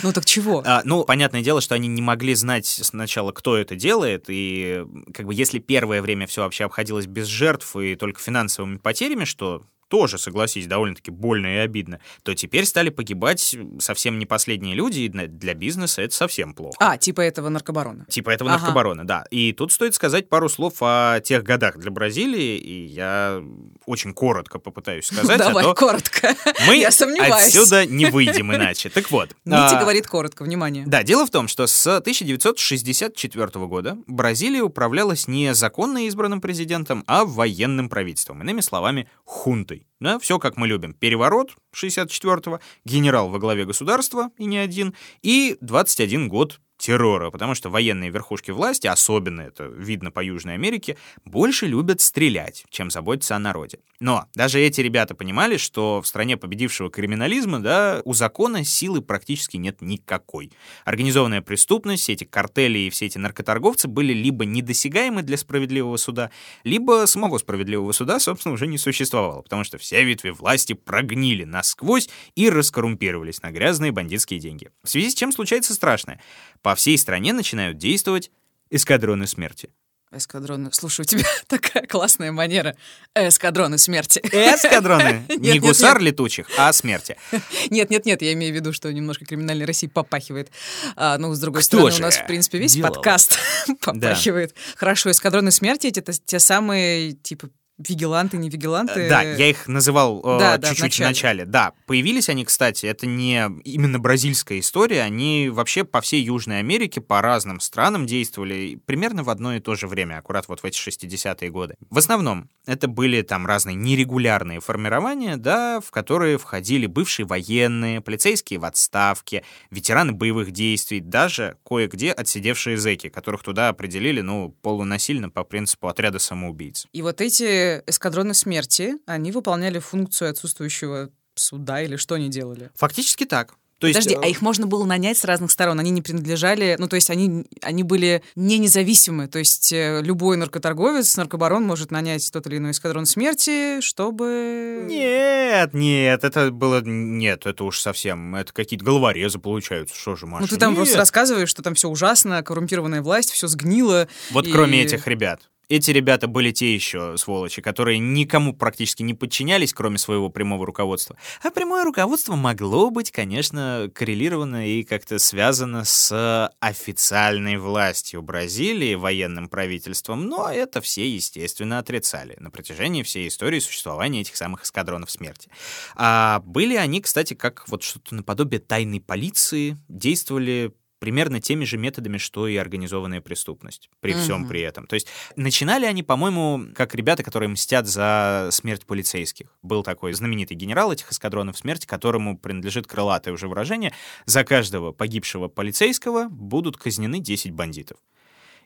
[0.03, 0.61] Ну так чего?
[0.65, 5.25] А, ну, понятное дело, что они не могли знать сначала, кто это делает, и как
[5.25, 10.17] бы если первое время все вообще обходилось без жертв и только финансовыми потерями, что тоже,
[10.17, 15.53] согласись, довольно-таки больно и обидно, то теперь стали погибать совсем не последние люди, и для-
[15.53, 16.77] бизнеса это совсем плохо.
[16.79, 18.05] А, типа этого наркобарона.
[18.07, 18.59] Типа этого Ага.
[18.61, 19.25] наркобарона, да.
[19.31, 23.43] И тут стоит сказать пару слов о тех годах для Бразилии, и я
[23.85, 26.33] очень коротко попытаюсь сказать, а Давай, то коротко.
[26.67, 27.47] мы Я сомневаюсь.
[27.47, 28.89] отсюда не выйдем иначе.
[28.89, 29.29] Так вот.
[29.45, 30.85] Нити а, говорит коротко, внимание.
[30.87, 37.25] да, дело в том, что с 1964 года Бразилия управлялась не законно избранным президентом, а
[37.25, 38.41] военным правительством.
[38.41, 39.80] Иными словами, хунтой.
[39.99, 40.93] Да, все как мы любим.
[40.93, 47.69] Переворот 64-го, генерал во главе государства, и не один, и 21 год террора, потому что
[47.69, 53.39] военные верхушки власти, особенно это видно по Южной Америке, больше любят стрелять, чем заботиться о
[53.39, 53.79] народе.
[53.99, 59.57] Но даже эти ребята понимали, что в стране победившего криминализма, да, у закона силы практически
[59.57, 60.51] нет никакой.
[60.83, 66.31] Организованная преступность, все эти картели и все эти наркоторговцы были либо недосягаемы для справедливого суда,
[66.63, 72.09] либо самого справедливого суда, собственно, уже не существовало, потому что все ветви власти прогнили насквозь
[72.33, 74.71] и раскоррумпировались на грязные бандитские деньги.
[74.83, 76.19] В связи с чем случается страшное.
[76.63, 78.31] По всей стране начинают действовать
[78.69, 79.69] эскадроны смерти.
[80.13, 80.69] Эскадроны.
[80.73, 82.75] Слушай, у тебя такая классная манера.
[83.15, 84.19] Эскадроны смерти.
[84.19, 85.25] Эскадроны!
[85.37, 87.15] Не гусар летучих, а смерти.
[87.69, 90.51] Нет, нет, нет, я имею в виду, что немножко криминальной России попахивает.
[90.95, 93.37] А, ну, с другой Кто стороны, у нас, в принципе, весь делал подкаст
[93.79, 94.53] попахивает.
[94.75, 97.49] Хорошо, эскадроны смерти это те самые, типа,
[97.87, 99.09] вигиланты, не вигиланты.
[99.09, 101.09] Да, я их называл э, Да, да, в чуть-чуть в начале.
[101.09, 101.45] начале.
[101.45, 107.01] Да, появились они, кстати, это не именно бразильская история, они вообще по всей Южной Америке,
[107.01, 110.77] по разным странам действовали примерно в одно и то же время, аккурат вот в эти
[110.77, 111.75] 60-е годы.
[111.89, 118.59] В основном это были там разные нерегулярные формирования, да, в которые входили бывшие военные, полицейские
[118.59, 125.43] в отставке, ветераны боевых действий, даже кое-где отсидевшие зэки, которых туда определили, ну, полунасильно по
[125.43, 126.87] принципу отряда самоубийц.
[126.91, 132.69] И вот эти эскадроны смерти, они выполняли функцию отсутствующего суда или что они делали?
[132.75, 133.55] Фактически так.
[133.81, 135.79] То есть, Подожди, э, а их можно было нанять с разных сторон?
[135.79, 139.27] Они не принадлежали, ну, то есть они, они были не независимы.
[139.27, 144.85] То есть э, любой наркоторговец, наркобарон может нанять тот или иной эскадрон смерти, чтобы...
[144.87, 146.81] Нет, нет, это было...
[146.81, 148.35] Нет, это уж совсем...
[148.35, 149.95] Это какие-то головорезы получаются.
[149.95, 150.43] Что же, Маша?
[150.43, 150.77] Ну, ты там Нет.
[150.77, 154.07] просто рассказываешь, что там все ужасно, коррумпированная власть, все сгнило.
[154.29, 155.49] Вот и- кроме этих ребят.
[155.71, 161.15] Эти ребята были те еще сволочи, которые никому практически не подчинялись, кроме своего прямого руководства.
[161.41, 169.47] А прямое руководство могло быть, конечно, коррелировано и как-то связано с официальной властью Бразилии, военным
[169.47, 175.49] правительством, но это все, естественно, отрицали на протяжении всей истории существования этих самых эскадронов смерти.
[175.95, 182.19] А были они, кстати, как вот что-то наподобие тайной полиции, действовали примерно теми же методами,
[182.19, 184.85] что и организованная преступность, при всем при этом.
[184.85, 189.47] То есть начинали они, по-моему, как ребята, которые мстят за смерть полицейских.
[189.63, 193.93] Был такой знаменитый генерал этих эскадронов смерти, которому принадлежит крылатое уже выражение
[194.27, 197.97] «За каждого погибшего полицейского будут казнены 10 бандитов».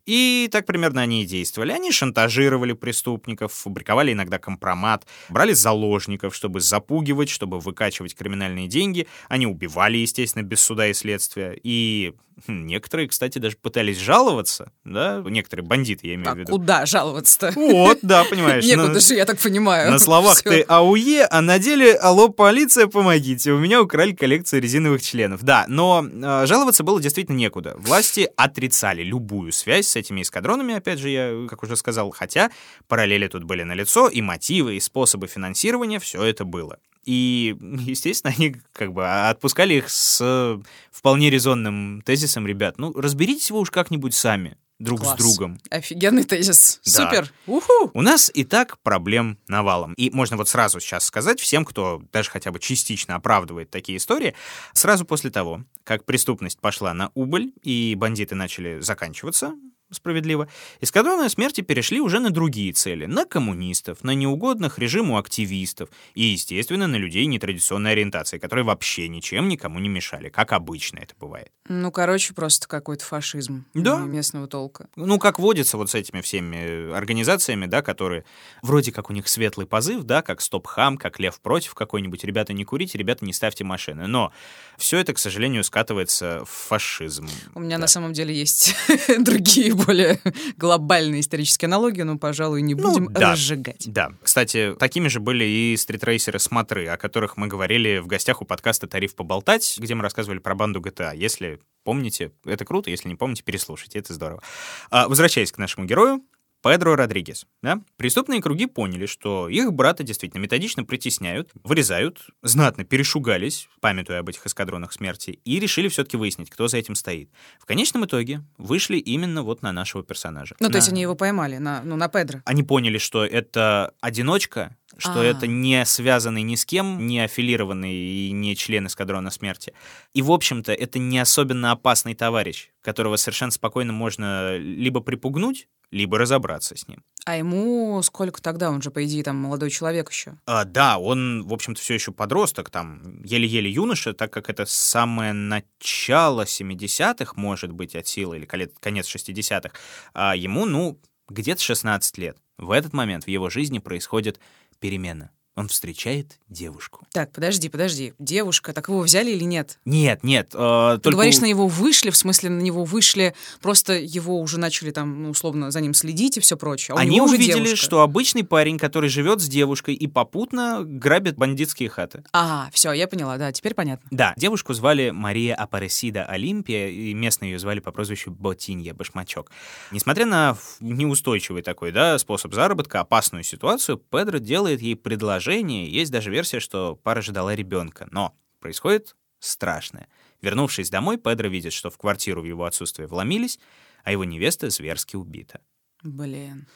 [0.06, 1.72] И так примерно они и действовали.
[1.72, 9.08] Они шантажировали преступников, фабриковали иногда компромат, брали заложников, чтобы запугивать, чтобы выкачивать криминальные деньги.
[9.30, 11.58] Они убивали, естественно, без суда и следствия.
[11.63, 12.13] И
[12.48, 16.51] некоторые, кстати, даже пытались жаловаться, да, некоторые бандиты, я имею а в виду.
[16.51, 17.53] куда жаловаться-то?
[17.56, 18.66] Вот, да, понимаешь.
[18.66, 19.91] Некуда же, я так понимаю.
[19.91, 25.01] На словах ты АУЕ, а на деле алло, полиция, помогите, у меня украли коллекцию резиновых
[25.01, 25.43] членов.
[25.43, 27.76] Да, но э, жаловаться было действительно некуда.
[27.78, 32.52] Власти отрицали любую связь с этими эскадронами, опять же, я, как уже сказал, хотя
[32.88, 36.80] параллели тут были налицо, и мотивы, и способы финансирования, все это было.
[37.06, 40.60] И, естественно, они как бы отпускали их с
[40.91, 45.16] вполне резонным тезисом, ребят, ну, разберитесь вы уж как-нибудь сами друг Класс.
[45.16, 45.60] с другом.
[45.70, 46.82] Офигенный тезис.
[46.84, 46.91] Да.
[46.91, 47.34] Супер.
[47.48, 47.91] Уху.
[47.93, 49.93] У нас и так проблем навалом.
[49.93, 54.36] И можно вот сразу сейчас сказать всем, кто даже хотя бы частично оправдывает такие истории,
[54.74, 59.54] сразу после того, как преступность пошла на убыль и бандиты начали заканчиваться,
[59.96, 60.48] справедливо,
[60.82, 66.88] эскадроны смерти перешли уже на другие цели, на коммунистов, на неугодных режиму активистов и, естественно,
[66.88, 71.50] на людей нетрадиционной ориентации, которые вообще ничем никому не мешали, как обычно это бывает.
[71.68, 73.98] Ну, короче, просто какой-то фашизм Да.
[74.00, 74.88] местного толка.
[74.96, 78.24] Ну, как водится вот с этими всеми организациями, да, которые
[78.62, 82.66] вроде как у них светлый позыв, да, как Стоп-Хам, как Лев против какой-нибудь, ребята не
[82.66, 84.08] курите, ребята не ставьте машины.
[84.08, 84.32] Но
[84.78, 87.28] все это, к сожалению, скатывается в фашизм.
[87.56, 87.82] У меня Да.
[87.82, 88.76] на самом деле есть
[89.20, 90.20] другие более
[90.58, 93.32] глобальные исторические аналогии, но, пожалуй, не Ну, будем да.
[93.34, 93.84] разжигать.
[93.88, 98.46] Да, кстати, такими же были и стритрейсеры Смотры, о которых мы говорили в гостях у
[98.46, 101.16] подкаста «Тариф поболтать», где мы рассказывали про банду GTA.
[101.16, 104.42] Если помните, это круто, если не помните, переслушайте, это здорово.
[104.90, 106.22] А, возвращаясь к нашему герою,
[106.66, 107.45] Педро Родригес.
[107.61, 107.80] Да?
[107.95, 114.47] Преступные круги поняли, что их брата действительно методично притесняют, вырезают, знатно перешугались, памятуя об этих
[114.47, 117.30] эскадронах смерти, и решили все-таки выяснить, кто за этим стоит.
[117.59, 120.55] В конечном итоге вышли именно вот на нашего персонажа.
[120.59, 122.39] Ну, то На- есть они его поймали, на, ну, на Педро.
[122.45, 125.24] они поняли, что это одиночка, что А.
[125.24, 129.74] это не связанный ни с кем, не аффилированный и не член эскадрона смерти.
[130.13, 136.18] И, в общем-то, это не особенно опасный товарищ, которого совершенно спокойно можно либо припугнуть, либо
[136.18, 137.04] разобраться с ним.
[137.26, 138.70] А ему сколько тогда?
[138.70, 140.38] Он же, по идее, там молодой человек еще.
[140.46, 145.32] А, да, он, в общем-то, все еще подросток, там, еле-еле юноша, так как это самое
[145.32, 149.74] начало 70-х, может быть, от силы, или конец 60-х,
[150.14, 152.38] а ему, ну, где-то 16 лет.
[152.58, 154.39] В этот момент в его жизни происходит
[154.80, 155.32] перемена.
[155.56, 157.08] Он встречает девушку.
[157.14, 158.14] Так, подожди, подожди.
[158.20, 159.80] Девушка, так его взяли или нет?
[159.86, 161.12] Нет, нет, э, Ты только...
[161.12, 165.30] говоришь, на него вышли, в смысле, на него вышли, просто его уже начали там, ну,
[165.30, 166.95] условно, за ним следить и все прочее.
[166.97, 167.76] А Они увидели, девушка.
[167.78, 172.26] что обычный парень, который живет с девушкой и попутно грабит бандитские хаты.
[172.34, 174.06] А, все, я поняла, да, теперь понятно.
[174.12, 179.51] Да, девушку звали Мария Апаресида Олимпия, и местные ее звали по прозвищу Ботинья, Башмачок.
[179.91, 185.45] Несмотря на неустойчивый такой, да, способ заработка, опасную ситуацию, Педро делает ей предложение.
[185.54, 188.08] Есть даже версия, что пара ждала ребенка.
[188.12, 190.08] Но происходит страшное.
[190.41, 193.60] Вернувшись домой, Педро видит, что в квартиру в его отсутствие вломились,
[194.04, 195.60] а его невеста зверски убита.
[196.04, 196.68] Блин.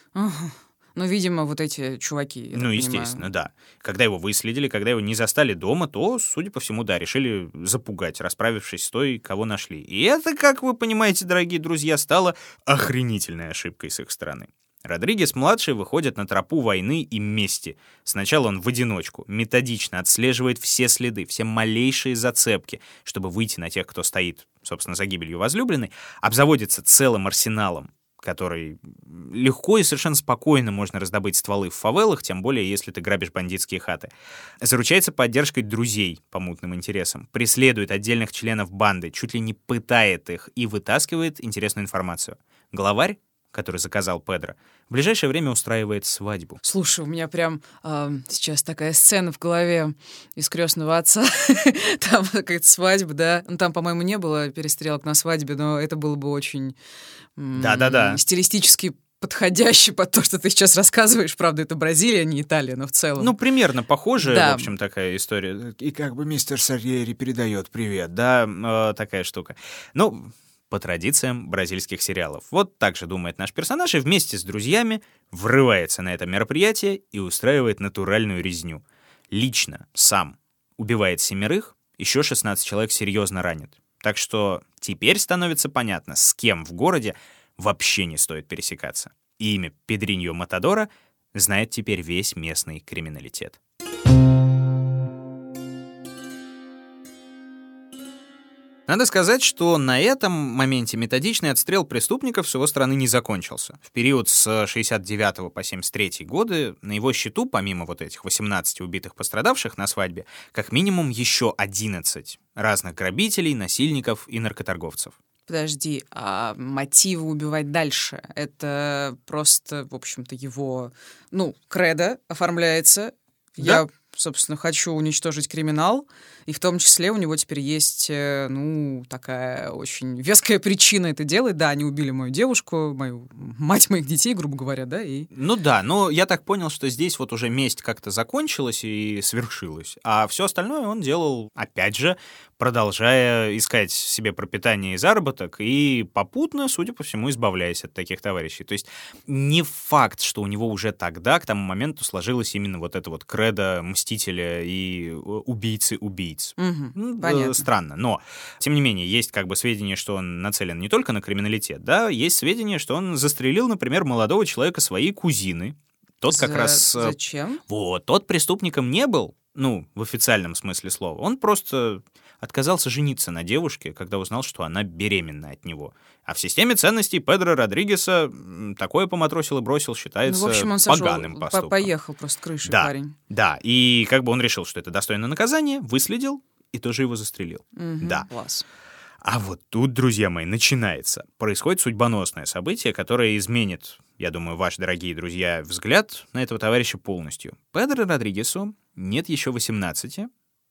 [0.96, 2.42] Ну, видимо, вот эти чуваки.
[2.42, 2.76] ну, понимаю.
[2.76, 3.54] естественно, да.
[3.78, 8.20] Когда его выследили, когда его не застали дома, то, судя по всему, да, решили запугать,
[8.20, 9.80] расправившись с той, кого нашли.
[9.80, 14.50] И это, как вы понимаете, дорогие друзья, стало охренительной ошибкой с их стороны.
[14.84, 17.78] Родригес-младший выходит на тропу войны и мести.
[18.04, 23.86] Сначала он в одиночку, методично отслеживает все следы, все малейшие зацепки, чтобы выйти на тех,
[23.88, 28.80] кто стоит, собственно, за гибелью возлюбленной, обзаводится целым арсеналом который
[29.32, 33.80] легко и совершенно спокойно можно раздобыть стволы в фавелах, тем более, если ты грабишь бандитские
[33.80, 34.10] хаты.
[34.60, 40.50] Заручается поддержкой друзей по мутным интересам, преследует отдельных членов банды, чуть ли не пытает их
[40.56, 42.38] и вытаскивает интересную информацию.
[42.72, 43.18] Главарь,
[43.52, 44.54] который заказал Педро,
[44.90, 46.60] в ближайшее время устраивает свадьбу.
[46.62, 49.94] Слушай, у меня прям а, сейчас такая сцена в голове
[50.36, 51.26] из крестного отца.
[52.10, 53.44] там какая-то свадьба, да.
[53.48, 56.76] Ну, там, по-моему, не было перестрелок на свадьбе, но это было бы очень
[57.36, 58.18] Да-да-да.
[58.18, 61.36] стилистически подходящий под то, что ты сейчас рассказываешь.
[61.36, 63.26] Правда, это Бразилия, а не Италия, но в целом.
[63.26, 64.52] Ну, примерно похожая, Да.
[64.52, 65.74] в общем, такая история.
[65.80, 69.56] И как бы мистер Сарьери передает привет, да, э, такая штука.
[69.94, 70.32] Ну,
[70.70, 72.46] по традициям бразильских сериалов.
[72.52, 75.02] Вот так же думает наш персонаж и вместе с друзьями
[75.32, 78.86] врывается на это мероприятие и устраивает натуральную резню.
[79.30, 80.40] Лично, сам,
[80.78, 83.76] убивает семерых, еще 16 человек серьезно ранит.
[84.02, 87.16] Так что теперь становится понятно, с кем в городе
[87.58, 89.12] вообще не стоит пересекаться.
[89.38, 90.90] И имя Педриньо Матадора
[91.34, 93.60] знает теперь весь местный криминалитет.
[98.90, 103.78] Надо сказать, что на этом моменте методичный отстрел преступников с его стороны не закончился.
[103.84, 109.14] В период с 69 по 73 годы на его счету, помимо вот этих 18 убитых
[109.14, 115.14] пострадавших на свадьбе, как минимум еще 11 разных грабителей, насильников и наркоторговцев.
[115.46, 118.24] Подожди, а мотивы убивать дальше?
[118.34, 120.94] Это просто, в общем-то, его,
[121.30, 123.14] ну, кредо оформляется.
[123.56, 123.82] Да?
[123.82, 126.08] Я собственно, хочу уничтожить криминал,
[126.46, 131.24] и в том числе у него теперь есть, э, ну, такая очень веская причина это
[131.24, 131.58] делать.
[131.58, 135.26] Да, они убили мою девушку, мою мать моих детей, грубо говоря, да, и...
[135.30, 139.98] Ну да, но я так понял, что здесь вот уже месть как-то закончилась и свершилась,
[140.04, 142.18] а все остальное он делал, опять же,
[142.60, 148.66] продолжая искать себе пропитание и заработок, и попутно, судя по всему, избавляясь от таких товарищей.
[148.66, 148.86] То есть
[149.28, 153.24] не факт, что у него уже тогда, к тому моменту, сложилось именно вот это вот
[153.24, 156.54] кредо мстителя и э, убийцы убийц.
[156.58, 157.54] Угу, понятно.
[157.54, 157.96] Странно.
[157.96, 158.22] Но,
[158.60, 162.08] тем не менее, есть как бы сведения, что он нацелен не только на криминалитет, да,
[162.10, 165.76] есть сведения, что он застрелил, например, молодого человека своей кузины,
[166.20, 166.58] тот как За...
[166.58, 166.96] раз...
[166.96, 167.60] Э, зачем?
[167.68, 171.20] Вот, тот преступником не был, ну, в официальном смысле слова.
[171.20, 172.02] Он просто
[172.40, 175.94] отказался жениться на девушке, когда узнал, что она беременна от него.
[176.24, 178.32] А в системе ценностей Педро Родригеса
[178.78, 181.70] такое поматросил и бросил, считается ну, в общем, он поганым сошел, поступком.
[181.70, 183.16] поехал просто крышей да, парень.
[183.30, 187.66] Да, и как бы он решил, что это достойно наказания, выследил и тоже его застрелил.
[187.74, 188.26] Угу, да.
[188.30, 188.66] Класс.
[189.22, 191.26] А вот тут, друзья мои, начинается.
[191.38, 197.58] Происходит судьбоносное событие, которое изменит, я думаю, ваш, дорогие друзья, взгляд на этого товарища полностью.
[197.74, 200.20] Педро Родригесу нет еще 18,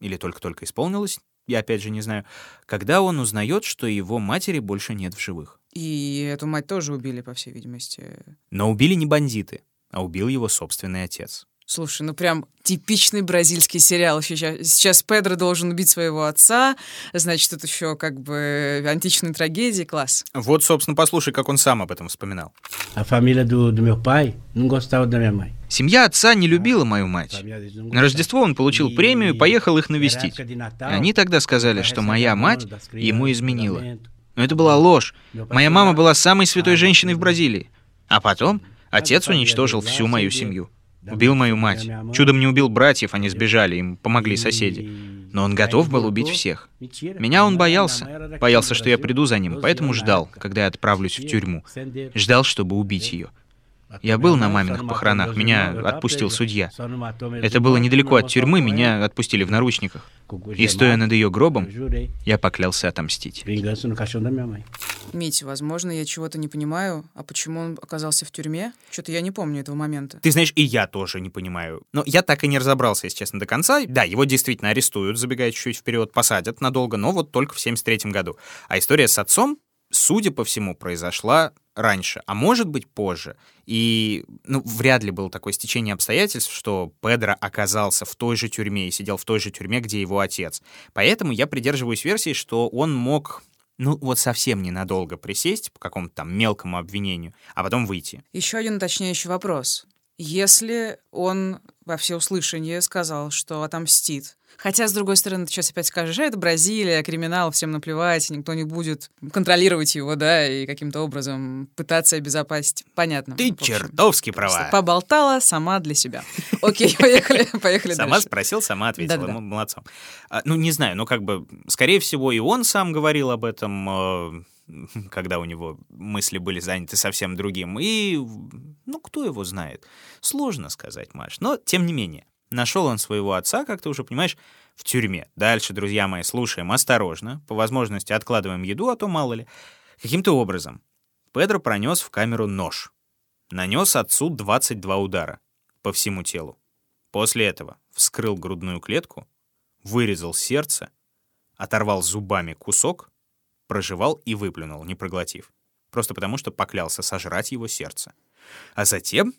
[0.01, 2.25] или только-только исполнилось, я опять же не знаю,
[2.67, 5.61] когда он узнает, что его матери больше нет в живых.
[5.73, 8.05] И эту мать тоже убили, по всей видимости.
[8.51, 11.47] Но убили не бандиты, а убил его собственный отец.
[11.67, 14.23] Слушай, ну прям типичный бразильский сериал.
[14.23, 16.77] Сейчас, сейчас Педро должен убить своего отца,
[17.13, 20.25] значит, тут еще как бы античные трагедии, класс.
[20.33, 22.55] Вот, собственно, послушай, как он сам об этом вспоминал.
[22.95, 25.58] А фамилия do, do meu pai não gostava da minha mãe.
[25.69, 27.43] Семья отца не любила мою мать.
[27.45, 30.41] На Рождество он получил премию и поехал их навестить.
[30.81, 33.99] Они тогда сказали, что моя мать ему изменила.
[34.35, 35.15] Но это была ложь.
[35.51, 37.71] Моя мама была самой святой женщиной в Бразилии.
[38.09, 40.71] А потом отец уничтожил всю мою семью.
[41.11, 41.89] Убил мою мать.
[42.13, 44.91] Чудом не убил братьев, они сбежали, им помогли соседи.
[45.33, 46.69] Но он готов был убить всех.
[46.81, 48.39] Меня он боялся.
[48.41, 51.65] Боялся, что я приду за ним, поэтому ждал, когда я отправлюсь в тюрьму.
[52.15, 53.29] Ждал, чтобы убить ее.
[54.03, 56.71] Я был на маминых похоронах, меня отпустил судья.
[57.43, 60.11] Это было недалеко от тюрьмы, меня отпустили в наручниках.
[60.57, 61.69] И стоя над ее гробом,
[62.25, 63.45] я поклялся отомстить.
[65.13, 68.73] Митя, возможно, я чего-то не понимаю, а почему он оказался в тюрьме?
[68.91, 70.19] Что-то я не помню этого момента.
[70.21, 71.83] Ты знаешь, и я тоже не понимаю.
[71.93, 73.83] Но я так и не разобрался, если честно, до конца.
[73.89, 78.37] Да, его действительно арестуют, забегая чуть-чуть вперед, посадят надолго, но вот только в 73 году.
[78.69, 79.59] А история с отцом,
[79.91, 83.37] судя по всему, произошла раньше, а может быть позже.
[83.65, 88.89] И ну, вряд ли было такое стечение обстоятельств, что Педро оказался в той же тюрьме
[88.89, 90.63] и сидел в той же тюрьме, где его отец.
[90.93, 93.43] Поэтому я придерживаюсь версии, что он мог
[93.79, 98.25] ну вот совсем ненадолго присесть по какому-то там мелкому обвинению, а потом выйти.
[98.33, 99.87] Еще один уточняющий вопрос.
[100.17, 106.19] Если он во всеуслышание сказал, что отомстит, Хотя, с другой стороны, ты сейчас опять скажешь,
[106.19, 111.69] а это Бразилия, криминал, всем наплевать, никто не будет контролировать его, да, и каким-то образом
[111.77, 112.85] пытаться обезопасить.
[112.95, 113.37] Понятно.
[113.37, 114.69] Ты чертовски права.
[114.73, 116.25] Поболтала сама для себя.
[116.61, 119.27] Окей, поехали, поехали Сама спросил, сама ответила.
[119.27, 119.85] Да, Молодцом.
[120.29, 123.89] А, ну, не знаю, ну, как бы, скорее всего, и он сам говорил об этом,
[123.89, 124.45] э,
[125.11, 127.79] когда у него мысли были заняты совсем другим.
[127.79, 128.17] И,
[128.87, 129.87] ну, кто его знает?
[130.21, 131.41] Сложно сказать, Маш.
[131.41, 134.37] Но, тем не менее, Нашел он своего отца, как ты уже понимаешь,
[134.75, 135.29] в тюрьме.
[135.37, 137.43] Дальше, друзья мои, слушаем осторожно.
[137.47, 139.47] По возможности откладываем еду, а то мало ли.
[140.01, 140.83] Каким-то образом
[141.33, 142.93] Педро пронес в камеру нож.
[143.51, 145.41] Нанес отцу 22 удара
[145.83, 146.59] по всему телу.
[147.11, 149.27] После этого вскрыл грудную клетку,
[149.83, 150.91] вырезал сердце,
[151.57, 153.11] оторвал зубами кусок,
[153.67, 155.53] прожевал и выплюнул, не проглотив.
[155.91, 158.15] Просто потому, что поклялся сожрать его сердце.
[158.75, 159.35] А затем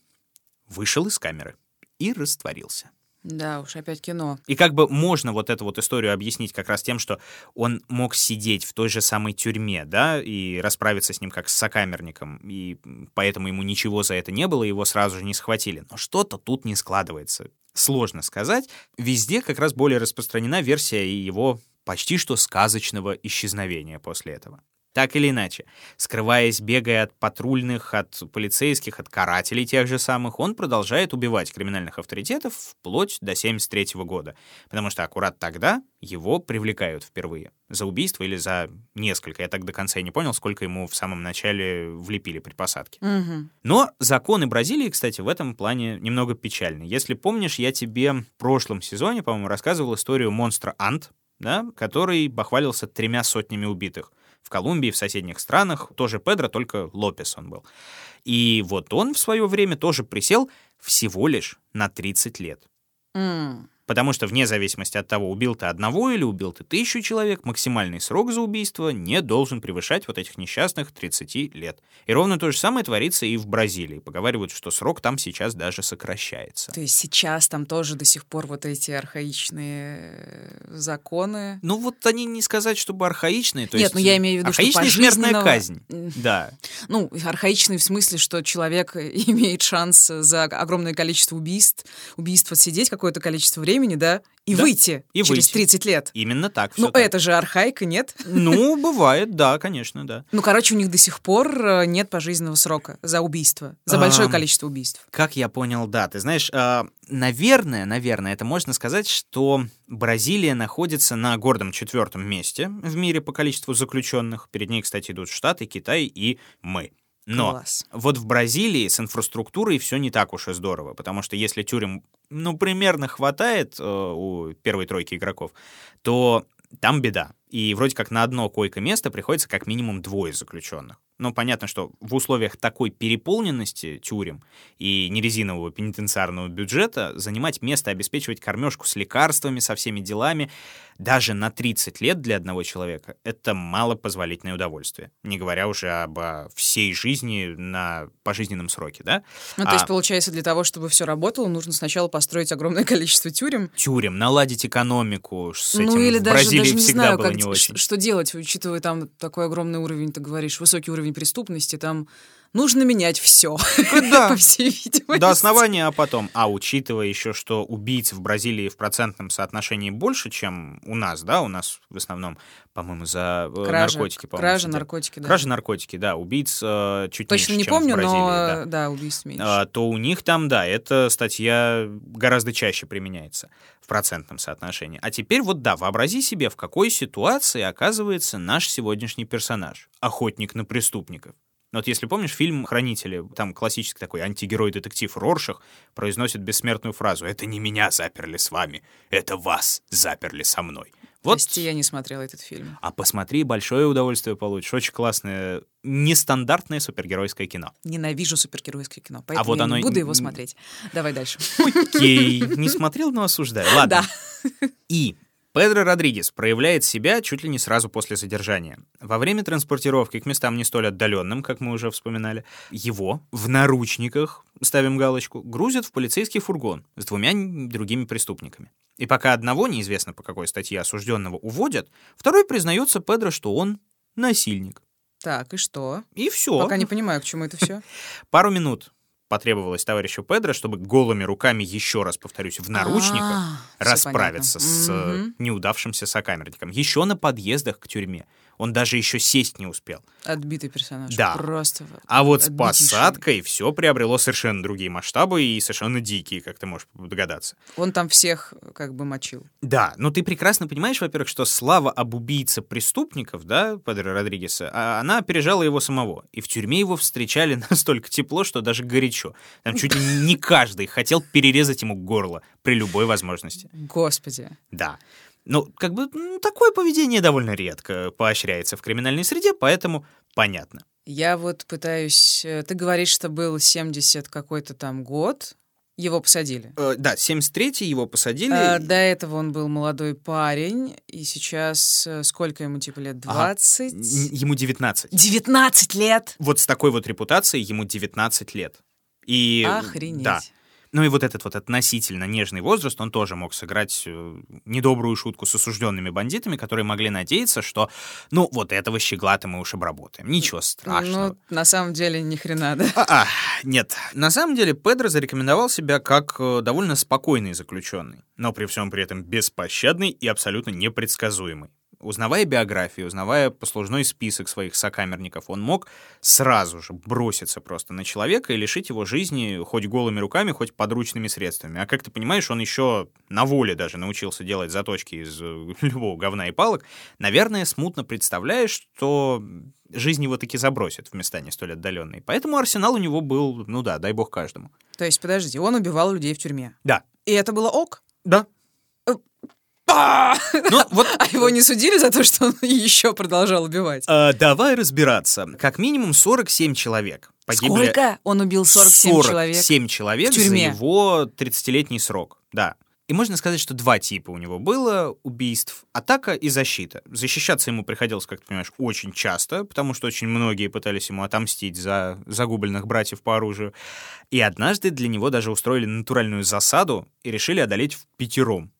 [0.67, 1.55] вышел из камеры
[1.97, 2.91] и растворился.
[3.23, 4.39] Да уж, опять кино.
[4.47, 7.19] И как бы можно вот эту вот историю объяснить как раз тем, что
[7.53, 11.55] он мог сидеть в той же самой тюрьме, да, и расправиться с ним как с
[11.55, 12.77] сокамерником, и
[13.13, 15.83] поэтому ему ничего за это не было, его сразу же не схватили.
[15.91, 17.49] Но что-то тут не складывается.
[17.73, 18.69] Сложно сказать.
[18.97, 24.61] Везде как раз более распространена версия его почти что сказочного исчезновения после этого.
[24.93, 25.65] Так или иначе,
[25.97, 31.99] скрываясь, бегая от патрульных, от полицейских, от карателей тех же самых, он продолжает убивать криминальных
[31.99, 34.35] авторитетов вплоть до 73 года,
[34.69, 39.43] потому что аккурат тогда его привлекают впервые за убийство или за несколько.
[39.43, 42.99] Я так до конца и не понял, сколько ему в самом начале влепили при посадке.
[43.01, 43.49] Угу.
[43.63, 46.83] Но законы Бразилии, кстати, в этом плане немного печальны.
[46.83, 52.87] Если помнишь, я тебе в прошлом сезоне, по-моему, рассказывал историю монстра Ант, да, который бахвалился
[52.87, 54.11] тремя сотнями убитых
[54.41, 57.65] в Колумбии, в соседних странах, тоже Педро, только Лопес он был.
[58.25, 62.63] И вот он в свое время тоже присел всего лишь на 30 лет.
[63.15, 63.69] М.
[63.89, 67.99] Потому что вне зависимости от того, убил ты одного или убил ты тысячу человек, максимальный
[67.99, 71.79] срок за убийство не должен превышать вот этих несчастных 30 лет.
[72.05, 73.97] И ровно то же самое творится и в Бразилии.
[73.97, 76.71] Поговаривают, что срок там сейчас даже сокращается.
[76.71, 81.57] То есть сейчас там тоже до сих пор вот эти архаичные э, законы.
[81.63, 83.65] Ну вот они не сказать, чтобы архаичные.
[83.65, 85.81] То Нет, есть ну я имею в виду, что архаичная смертная пожизненного- казнь.
[85.89, 86.11] М.
[86.17, 86.51] Да.
[86.89, 91.85] Ну, архаичный в смысле, что человек имеет шанс за огромное количество убийств,
[92.17, 95.53] убийств отсидеть какое-то количество времени, да, и Да, выйти и через выйти.
[95.53, 96.11] 30 лет.
[96.13, 96.73] Именно так.
[96.77, 97.03] Ну, так.
[97.03, 98.15] это же архаика, нет?
[98.25, 100.25] Ну, бывает, да, конечно, да.
[100.31, 104.25] Ну, короче, у них до сих пор э, нет пожизненного срока за убийство, за большое
[104.25, 104.31] Ам.
[104.31, 105.05] количество убийств.
[105.11, 106.07] Как я понял, да.
[106.07, 112.69] Ты знаешь, а, наверное, наверное, это можно сказать, что Бразилия находится на гордом четвертом месте
[112.69, 114.49] в мире по количеству заключенных.
[114.49, 116.91] Перед ней, кстати, идут Штаты, Китай и мы.
[117.31, 117.85] Но Класс.
[117.91, 122.03] вот в Бразилии с инфраструктурой все не так уж и здорово, потому что если тюрем,
[122.31, 125.51] ну, примерно хватает э, у первой тройки игроков,
[126.01, 126.47] то
[126.79, 127.33] там беда.
[127.47, 130.97] И вроде как на одно койко-место приходится как минимум двое заключенных.
[131.19, 134.41] Ну, понятно, что в условиях такой переполненности тюрем
[134.77, 140.49] и нерезинового пенитенциарного бюджета занимать место, обеспечивать кормежку с лекарствами, со всеми делами,
[140.99, 145.11] даже на 30 лет для одного человека— это малопозволительное удовольствие.
[145.23, 149.23] Не говоря уже об а, всей жизни на пожизненном сроке, да?
[149.55, 153.31] Ну, то есть, А- получается, для того, чтобы все работало, нужно сначала построить огромное количество
[153.31, 153.69] тюрем.
[153.75, 157.27] Тюрем, наладить экономику с этим ну, или в даже, Бразилии даже не всегда знаю, было
[157.27, 157.77] как, не очень.
[157.77, 162.07] что делать, учитывая там такой огромный уровень, ты говоришь, высокий уровень преступности, там
[162.53, 163.57] нужно менять все,
[164.11, 164.29] Да.
[164.29, 165.19] по всей видимости.
[165.19, 166.29] До основания, а потом.
[166.33, 171.41] А учитывая еще, что убийц в Бразилии в процентном соотношении больше, чем у нас, да,
[171.41, 172.37] у нас в основном,
[172.73, 174.73] по-моему, за э, Кража, наркотики, по-моему, кража, сидят.
[174.73, 175.27] наркотики, да.
[175.27, 178.65] Кража, наркотики, да, убийц э, чуть Точно меньше, не чем помню, в Бразилии, но да.
[178.65, 179.43] да, убийств меньше.
[179.45, 183.49] А, то у них там, да, эта статья гораздо чаще применяется
[183.81, 184.99] в процентном соотношении.
[185.01, 190.65] А теперь вот да, вообрази себе, в какой ситуации оказывается наш сегодняшний персонаж, охотник на
[190.65, 191.35] преступников.
[191.71, 195.61] Ну Вот если помнишь фильм «Хранители», там классический такой антигерой-детектив Роршах
[195.93, 200.91] произносит бессмертную фразу «Это не меня заперли с вами, это вас заперли со мной».
[201.21, 202.77] Вот Прости, я не смотрела этот фильм.
[202.81, 204.73] а посмотри, большое удовольствие получишь.
[204.73, 207.73] Очень классное, нестандартное супергеройское кино.
[207.83, 210.55] Ненавижу супергеройское кино, поэтому вот я оно не буду его смотреть.
[210.93, 211.37] Давай дальше.
[211.59, 213.67] Окей, не смотрел, но осуждаю.
[213.75, 214.01] Ладно.
[214.87, 215.17] И
[215.51, 218.77] Педро Родригес проявляет себя чуть ли не сразу после задержания.
[218.99, 224.45] Во время транспортировки к местам не столь отдаленным, как мы уже вспоминали, его в наручниках,
[224.61, 228.71] ставим галочку, грузят в полицейский фургон с двумя другими преступниками.
[228.97, 233.79] И пока одного, неизвестно по какой статье осужденного, уводят, второй признается Педро, что он
[234.15, 234.83] насильник.
[235.23, 236.03] Так, и что?
[236.13, 236.59] И все.
[236.59, 237.81] Пока не понимаю, к чему это все.
[238.29, 238.93] Пару минут
[239.29, 244.89] потребовалось товарищу Педро, чтобы голыми руками, еще раз повторюсь, в наручниках А, расправиться с
[245.37, 246.69] неудавшимся сокамерником.
[246.69, 248.25] Еще на подъездах к тюрьме.
[248.59, 250.03] Он даже еще сесть не успел.
[250.25, 251.15] Отбитый персонаж.
[251.15, 251.33] Да.
[251.35, 251.85] Просто.
[252.07, 256.87] А вот с посадкой все приобрело совершенно другие масштабы и совершенно дикие, как ты можешь
[256.93, 257.55] догадаться.
[257.77, 259.47] Он там всех как бы мочил.
[259.61, 264.99] Да, но ты прекрасно понимаешь, во-первых, что слава об убийце преступников, да, Педро Родригеса, а
[264.99, 266.25] она опережала его самого.
[266.33, 269.35] И в тюрьме его встречали настолько тепло, что даже горячо.
[269.63, 273.69] Там чуть ли не каждый хотел перерезать ему горло при любой возможности.
[273.71, 274.49] Господи.
[274.69, 274.99] Да.
[275.49, 280.85] Ну, как бы м, такое поведение довольно редко поощряется в криминальной среде, поэтому понятно.
[281.05, 282.45] Я вот пытаюсь...
[282.45, 285.55] э, Ты говоришь, что был 70 какой-то там год.
[285.97, 286.71] Его посадили.
[286.77, 288.53] Э, да, 73-й его посадили.
[288.53, 293.17] А, до этого он был молодой парень, и сейчас э, сколько ему, типа, лет?
[293.25, 293.55] Ага.
[293.55, 293.93] 20?
[293.93, 295.09] Н- Ему 19.
[295.11, 296.35] 19 лет!
[296.39, 298.75] Вот с такой вот репутацией ему 19 лет.
[299.25, 300.23] И, Охренеть.
[300.23, 300.41] Да.
[300.91, 305.45] Ну и вот этот вот относительно нежный возраст, он тоже мог сыграть э, недобрую шутку
[305.45, 307.89] с осужденными бандитами, которые могли надеяться, что,
[308.31, 310.29] ну, вот этого щегла-то мы уж обработаем.
[310.29, 311.27] Ничего страшного.
[311.29, 312.85] Ну, на самом деле, ни хрена, да?
[312.95, 313.27] А-а,
[313.63, 313.95] нет.
[314.13, 319.03] На самом деле Педро зарекомендовал себя как э, довольно спокойный заключенный, но при всем при
[319.03, 321.69] этом беспощадный и абсолютно непредсказуемый.
[321.99, 325.87] Узнавая биографию, узнавая послужной список своих сокамерников, он мог
[326.21, 331.27] сразу же броситься просто на человека и лишить его жизни хоть голыми руками, хоть подручными
[331.27, 331.81] средствами.
[331.81, 336.17] А как ты понимаешь, он еще на воле даже научился делать заточки из э, любого
[336.17, 336.85] говна и палок.
[337.19, 339.43] Наверное, смутно представляешь, что
[339.91, 342.21] жизнь его таки забросит в места не столь отдаленные.
[342.21, 344.71] Поэтому арсенал у него был, ну да, дай бог каждому.
[344.97, 346.75] То есть, подожди, он убивал людей в тюрьме?
[346.83, 347.03] Да.
[347.25, 348.03] И это было ок?
[348.23, 348.47] Да.
[350.71, 351.07] Ну, вот...
[351.17, 354.03] А его не судили за то, что он еще продолжал убивать?
[354.07, 355.47] А, давай разбираться.
[355.57, 357.85] Как минимум 47 человек погибли.
[357.85, 358.19] Сколько?
[358.23, 359.55] Он убил 47 47 человек?
[359.55, 360.69] 47 человек в тюрьме.
[360.69, 362.37] за его 30-летний срок.
[362.53, 362.75] Да.
[363.09, 365.83] И можно сказать, что два типа у него было убийств.
[365.93, 367.01] Атака и защита.
[367.05, 371.75] Защищаться ему приходилось, как ты понимаешь, очень часто, потому что очень многие пытались ему отомстить
[371.75, 373.73] за загубленных братьев по оружию.
[374.29, 378.71] И однажды для него даже устроили натуральную засаду и решили одолеть в пятером.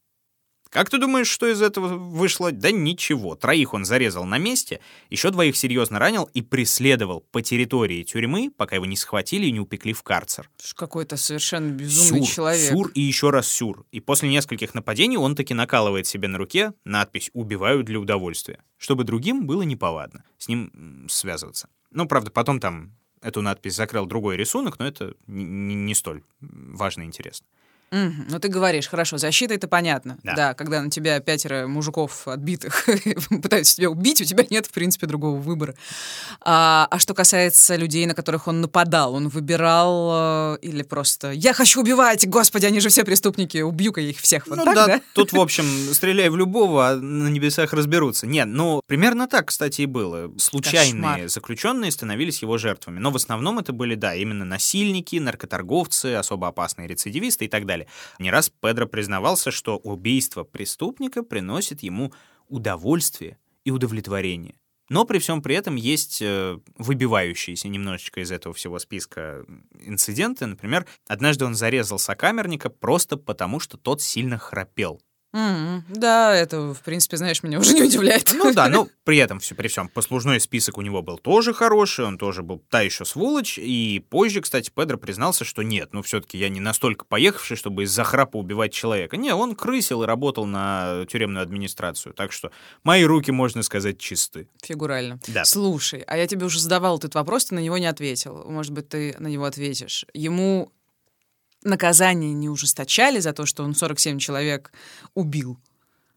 [0.70, 2.52] Как ты думаешь, что из этого вышло?
[2.52, 3.36] Да ничего.
[3.36, 8.76] Троих он зарезал на месте, еще двоих серьезно ранил и преследовал по территории тюрьмы, пока
[8.76, 10.50] его не схватили и не упекли в карцер.
[10.76, 12.70] Какой-то совершенно безумный сюр, человек.
[12.70, 13.86] Сюр и еще раз сюр.
[13.92, 19.04] И после нескольких нападений он таки накалывает себе на руке надпись «Убиваю для удовольствия», чтобы
[19.04, 21.70] другим было неповадно с ним связываться.
[21.90, 27.02] Ну, правда, потом там эту надпись закрыл другой рисунок, но это не, не столь важно
[27.02, 27.48] и интересно.
[27.92, 28.26] Угу.
[28.30, 30.18] Ну, ты говоришь, хорошо, защита это понятно.
[30.24, 30.36] Да.
[30.36, 32.88] да, когда на тебя пятеро мужиков отбитых
[33.42, 35.76] пытаются тебя убить, у тебя нет, в принципе, другого выбора.
[36.42, 41.54] А, а что касается людей, на которых он нападал, он выбирал э, или просто «я
[41.54, 44.48] хочу убивать, господи, они же все преступники, убью-ка их всех».
[44.48, 48.28] Вот ну так, да, да, тут, в общем, стреляй в любого, а на небесах разберутся.
[48.28, 50.32] Нет, ну, примерно так, кстати, и было.
[50.38, 51.30] Случайные Кошмар.
[51.30, 53.00] заключенные становились его жертвами.
[53.00, 57.79] Но в основном это были, да, именно насильники, наркоторговцы, особо опасные рецидивисты и так далее.
[58.20, 62.14] Не раз Педро признавался, что убийство преступника приносит ему
[62.48, 64.56] удовольствие и удовлетворение.
[64.90, 69.46] Но при всем при этом есть э, выбивающиеся немножечко из этого всего списка
[69.80, 70.48] инциденты.
[70.48, 75.00] Например, однажды он зарезал сокамерника просто потому, что тот сильно храпел.
[75.32, 78.32] М, Да, это, в принципе, знаешь, меня уже не удивляет.
[78.34, 82.06] Ну да, но при этом все, при всем послужной список у него был тоже хороший,
[82.06, 83.60] он тоже был та еще сволочь.
[83.60, 88.04] И позже, кстати, Педро признался, что нет, ну все-таки я не настолько поехавший, чтобы из-за
[88.04, 89.18] храпа убивать человека.
[89.18, 92.14] Не, он крысил и работал на тюремную администрацию.
[92.14, 92.52] Так что
[92.84, 94.48] мои руки, можно сказать, чисты.
[94.64, 95.20] Фигурально.
[95.28, 95.46] Да.
[95.46, 98.46] Слушай, а я тебе уже задавал этот вопрос, ты на него не ответил.
[98.50, 100.06] Может быть, ты на него ответишь.
[100.14, 100.72] Ему
[101.64, 104.72] наказание не ужесточали за то, что он 47 человек
[105.14, 105.60] убил?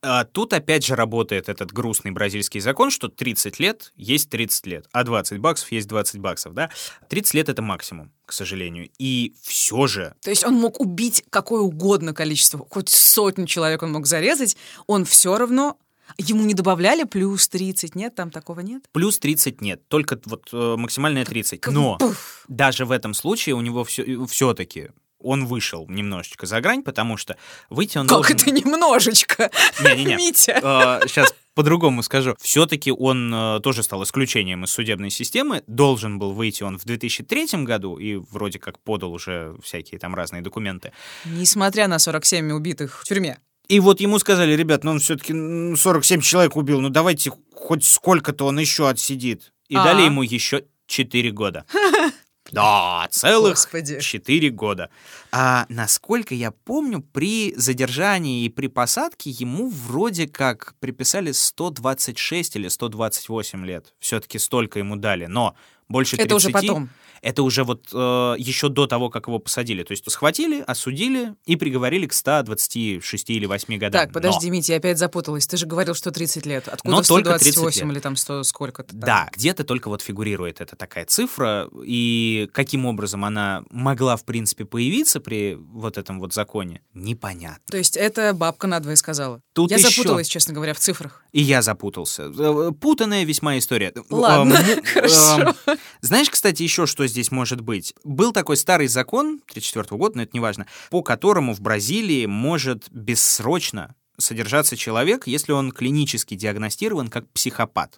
[0.04, 4.86] А тут опять же работает этот грустный бразильский закон, что 30 лет есть 30 лет,
[4.90, 6.70] а 20 баксов есть 20 баксов, да?
[7.08, 8.90] 30 лет— это максимум, к сожалению.
[8.98, 10.16] И все же...
[10.20, 15.04] То есть он мог убить какое угодно количество, хоть сотню человек он мог зарезать, он
[15.04, 15.78] все равно...
[16.18, 18.14] Ему не добавляли плюс 30, нет?
[18.16, 18.84] Там такого нет?
[18.92, 21.60] Плюс 30 нет, только вот э, максимальная 30.
[21.60, 22.44] Как Но пуф.
[22.48, 24.90] даже в этом случае у него все, все-таки
[25.22, 27.36] он вышел немножечко за грань, потому что
[27.70, 28.36] выйти он Как должен...
[28.36, 29.50] это немножечко?
[29.82, 30.16] Не-не-не.
[30.16, 31.00] Митя.
[31.06, 32.34] Сейчас по-другому скажу.
[32.40, 35.62] Все-таки он э, тоже стал исключением из судебной системы.
[35.66, 40.40] Должен был выйти он в 2003 году и вроде как подал уже всякие там разные
[40.42, 40.92] документы.
[41.26, 43.38] Несмотря на 47 убитых в тюрьме.
[43.68, 45.32] И вот ему сказали, ребят, ну он все-таки
[45.76, 49.52] 47 человек убил, ну давайте хоть сколько-то он еще отсидит.
[49.68, 49.84] И А.
[49.84, 51.64] дали ему еще 4 года.
[52.50, 54.00] Да, целых Господи.
[54.00, 54.90] 4 года.
[55.30, 62.68] А насколько я помню, при задержании и при посадке ему вроде как приписали 126 или
[62.68, 63.94] 128 лет.
[64.00, 65.54] Все-таки столько ему дали, но
[65.88, 66.26] больше 30...
[66.26, 66.90] Это уже потом.
[67.22, 69.84] Это уже вот э, еще до того, как его посадили.
[69.84, 74.02] То есть схватили, осудили и приговорили к 126 или 8 годам.
[74.02, 75.46] Так, подожди, Митя, я опять запуталась.
[75.46, 76.66] Ты же говорил, что 30 лет.
[76.66, 77.92] Откуда Но только 128 30 лет.
[77.92, 78.90] или там 100 сколько-то?
[78.90, 79.00] там?
[79.00, 84.64] Да, где-то только вот фигурирует эта такая цифра, и каким образом она могла, в принципе,
[84.64, 87.62] появиться при вот этом вот законе, непонятно.
[87.70, 89.40] То есть это бабка надвое сказала.
[89.52, 91.21] Тут я еще- запуталась, честно говоря, в цифрах.
[91.32, 92.24] И я запутался.
[92.38, 93.92] Э, Путанная весьма история.
[94.10, 95.54] Ладно, Э, му- хорошо.
[95.66, 97.94] э, Знаешь, кстати, еще что здесь может быть?
[98.04, 102.90] Был такой старый закон 34 года, но это не важно, по которому в Бразилии может
[102.90, 107.92] бессрочно содержаться человек, если он клинически диагностирован как психопат.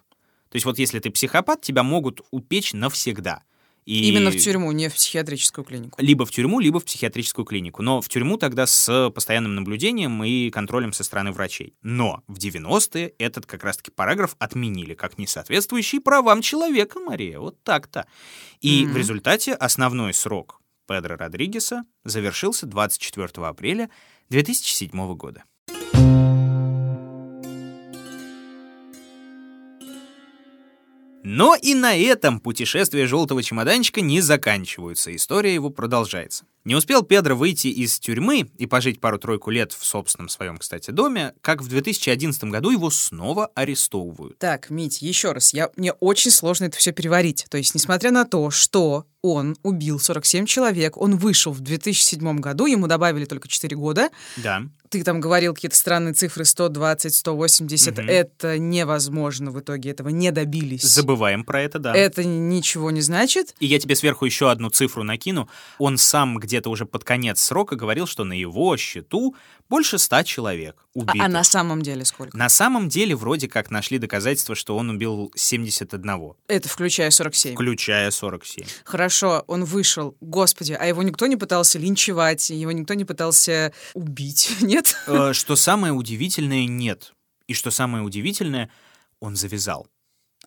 [0.49, 3.43] То есть вот если ты психопат, тебя могут упечь навсегда.
[3.85, 6.01] И Именно в тюрьму, не в психиатрическую клинику.
[6.01, 7.83] Либо в тюрьму, либо в психиатрическую клинику.
[7.83, 11.75] Но в тюрьму тогда с постоянным наблюдением и контролем со стороны врачей.
[11.83, 17.39] Но в 90-е этот как раз-таки параграф отменили как несоответствующий правам человека, Мария.
[17.39, 18.07] Вот так-то.
[18.59, 18.93] И Мгм.
[18.93, 23.89] в результате основной срок Педро Родригеса завершился 24 апреля
[24.29, 25.43] 2007 года.
[31.27, 36.45] Но и на этом путешествия желтого чемоданчика не заканчиваются, история его продолжается.
[36.65, 41.33] Не успел Педро выйти из тюрьмы и пожить пару-тройку лет в собственном своем, кстати, доме,
[41.41, 44.37] как в 2011 году его снова арестовывают.
[44.37, 47.47] Так, Мить, еще раз, я, мне очень сложно это все переварить.
[47.49, 52.67] То есть, несмотря на то, что он убил 47 человек, он вышел в 2007 году,
[52.67, 54.09] ему добавили только 4 года.
[54.37, 54.61] Да.
[54.99, 57.99] Ты там говорил какие-то странные цифры 120, 180.
[57.99, 58.07] Угу.
[58.07, 60.83] Это невозможно в итоге, этого не добились.
[60.83, 61.93] Забываем про это, да.
[61.93, 63.53] Это ничего не значит.
[63.59, 65.49] И я тебе сверху еще одну цифру накину.
[65.77, 69.35] Он сам где-то уже под конец срока говорил, что на его счету
[69.69, 71.21] больше ста человек убитых.
[71.21, 72.37] А, а на самом деле сколько?
[72.37, 76.33] На самом деле вроде как нашли доказательства, что он убил 71.
[76.47, 77.53] Это включая 47?
[77.53, 78.65] Включая 47.
[78.83, 80.15] Хорошо, он вышел.
[80.21, 84.84] Господи, а его никто не пытался линчевать, его никто не пытался убить, нет?
[85.07, 87.13] Э, что самое удивительное, нет.
[87.47, 88.71] И что самое удивительное,
[89.19, 89.87] он завязал.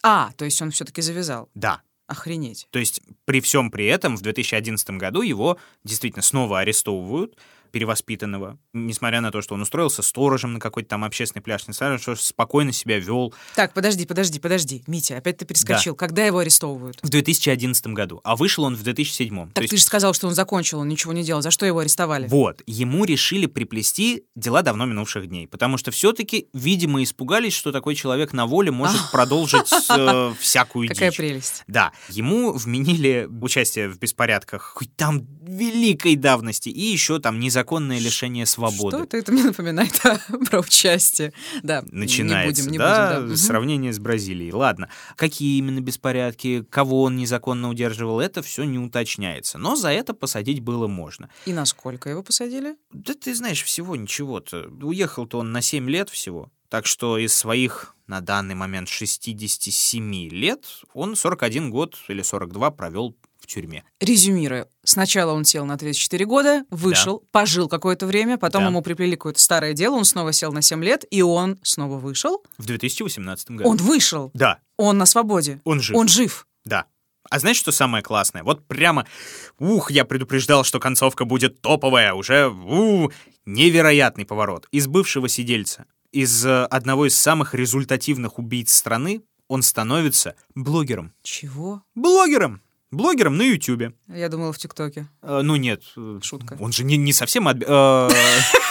[0.02, 1.48] А, то есть он все-таки завязал?
[1.54, 1.82] Да.
[2.06, 2.66] Охренеть.
[2.70, 7.36] То есть при всем при этом в 2011 году его действительно снова арестовывают,
[7.70, 11.98] перевоспитанного, несмотря на то, что он устроился сторожем на какой-то там общественный пляж, несмотря на
[11.98, 13.34] то, что спокойно себя вел.
[13.54, 14.82] Так, подожди, подожди, подожди.
[14.86, 15.94] Митя, опять ты перескочил.
[15.94, 15.98] Да.
[15.98, 16.98] Когда его арестовывают?
[17.02, 19.28] В 2011 году, а вышел он в 2007.
[19.28, 19.78] Так то ты есть...
[19.78, 21.42] же сказал, что он закончил, он ничего не делал.
[21.42, 22.26] За что его арестовали?
[22.28, 27.94] Вот, ему решили приплести дела давно минувших дней, потому что все-таки, видимо, испугались, что такой
[27.94, 31.64] человек на воле может продолжить э, всякую Какая прелесть.
[31.66, 37.98] Да, ему вменили участие в беспорядках хоть там великой давности и еще там не незаконное
[37.98, 38.96] лишение свободы.
[38.96, 40.00] Что-то это мне напоминает
[40.50, 41.32] про участие.
[41.62, 43.36] Да, Начинается, не будем, не да, будем, да.
[43.36, 44.52] сравнение с Бразилией.
[44.52, 49.58] Ладно, какие именно беспорядки, кого он незаконно удерживал, это все не уточняется.
[49.58, 51.28] Но за это посадить было можно.
[51.46, 52.76] И на сколько его посадили?
[52.92, 54.68] Да ты знаешь, всего ничего-то.
[54.82, 56.50] Уехал-то он на 7 лет всего.
[56.68, 63.16] Так что из своих на данный момент 67 лет он 41 год или 42 провел
[63.48, 63.82] тюрьме.
[64.00, 67.40] Резюмируя, сначала он сел на 34 года, вышел, да.
[67.40, 68.68] пожил какое-то время, потом да.
[68.68, 72.44] ему приплели какое-то старое дело, он снова сел на 7 лет, и он снова вышел.
[72.58, 73.68] В 2018 году.
[73.68, 74.30] Он вышел.
[74.34, 74.58] Да.
[74.76, 75.60] Он на свободе.
[75.64, 75.96] Он жив.
[75.96, 76.46] Он жив.
[76.64, 76.84] Да.
[77.30, 78.42] А знаешь, что самое классное?
[78.42, 79.06] Вот прямо,
[79.58, 83.12] ух, я предупреждал, что концовка будет топовая, уже, ух,
[83.44, 84.66] невероятный поворот.
[84.70, 91.12] Из бывшего сидельца, из э, одного из самых результативных убийц страны, он становится блогером.
[91.22, 91.82] Чего?
[91.94, 92.62] Блогером!
[92.90, 93.92] Блогером на Ютубе.
[94.08, 95.08] Я думала, в ТикТоке.
[95.22, 95.82] Э, ну нет.
[96.22, 96.56] Шутка.
[96.58, 97.46] Он же не, не совсем...
[97.46, 97.62] Отб...
[97.66, 98.08] Э,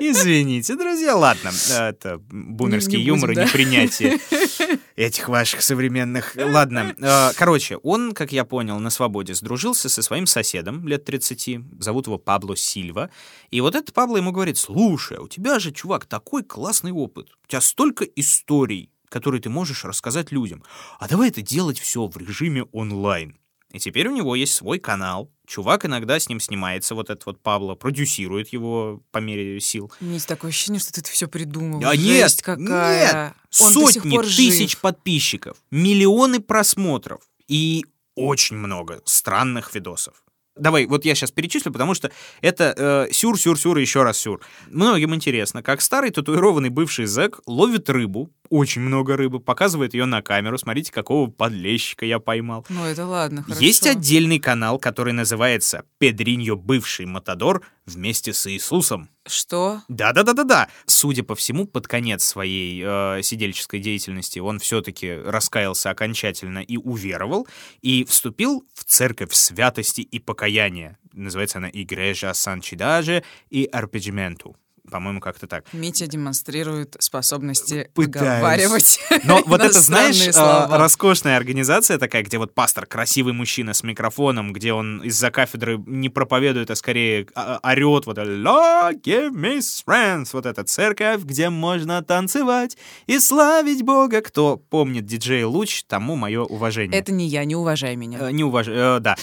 [0.00, 1.50] извините, друзья, ладно.
[1.70, 3.44] Это бумерский не, не юмор и да?
[3.44, 4.18] непринятие
[4.96, 6.34] этих ваших современных.
[6.36, 11.58] Ладно, э, короче, он, как я понял, на свободе сдружился со своим соседом лет 30,
[11.78, 13.10] зовут его Пабло Сильва.
[13.50, 17.28] И вот этот Пабло ему говорит, слушай, у тебя же, чувак, такой классный опыт.
[17.44, 20.62] У тебя столько историй который ты можешь рассказать людям.
[20.98, 23.38] А давай это делать все в режиме онлайн.
[23.72, 25.32] И теперь у него есть свой канал.
[25.48, 29.90] Чувак иногда с ним снимается, вот этот вот Пабло, продюсирует его по мере сил.
[30.00, 31.84] Есть такое ощущение, что ты это все придумал.
[31.84, 33.24] А Жесть нет, какая.
[33.26, 33.34] нет.
[33.60, 34.80] Он Сотни тысяч жив.
[34.80, 37.84] подписчиков, миллионы просмотров и
[38.14, 40.22] очень много странных видосов.
[40.56, 44.18] Давай, вот я сейчас перечислю, потому что это э, сюр, сюр, сюр и еще раз
[44.18, 44.40] сюр.
[44.68, 50.22] Многим интересно, как старый татуированный бывший зэк ловит рыбу, очень много рыбы, показывает ее на
[50.22, 50.56] камеру.
[50.56, 52.64] Смотрите, какого подлещика я поймал.
[52.68, 53.60] Ну, это ладно, хорошо.
[53.60, 59.08] Есть отдельный канал, который называется «Педриньо бывший Матадор вместе с Иисусом».
[59.26, 59.82] Что?
[59.88, 60.68] Да-да-да-да-да.
[60.86, 67.48] Судя по всему, под конец своей э, сидельческой деятельности он все-таки раскаялся окончательно и уверовал,
[67.80, 70.98] и вступил в церковь святости и покаяния.
[71.12, 74.56] Называется она «Игрежа Санчидаже и Арпеджименту»
[74.90, 75.64] по-моему, как-то так.
[75.72, 79.00] Митя демонстрирует способности выговаривать.
[79.24, 84.52] Но вот это, знаешь, а, роскошная организация такая, где вот пастор, красивый мужчина с микрофоном,
[84.52, 90.30] где он из-за кафедры не проповедует, а скорее а, орет вот «Lord, give me strength»,
[90.32, 92.76] вот эта церковь, где можно танцевать
[93.06, 94.20] и славить Бога.
[94.20, 96.98] Кто помнит диджей Луч, тому мое уважение.
[96.98, 98.18] Это не я, не уважай меня.
[98.28, 99.16] Э, не уважай, э, да.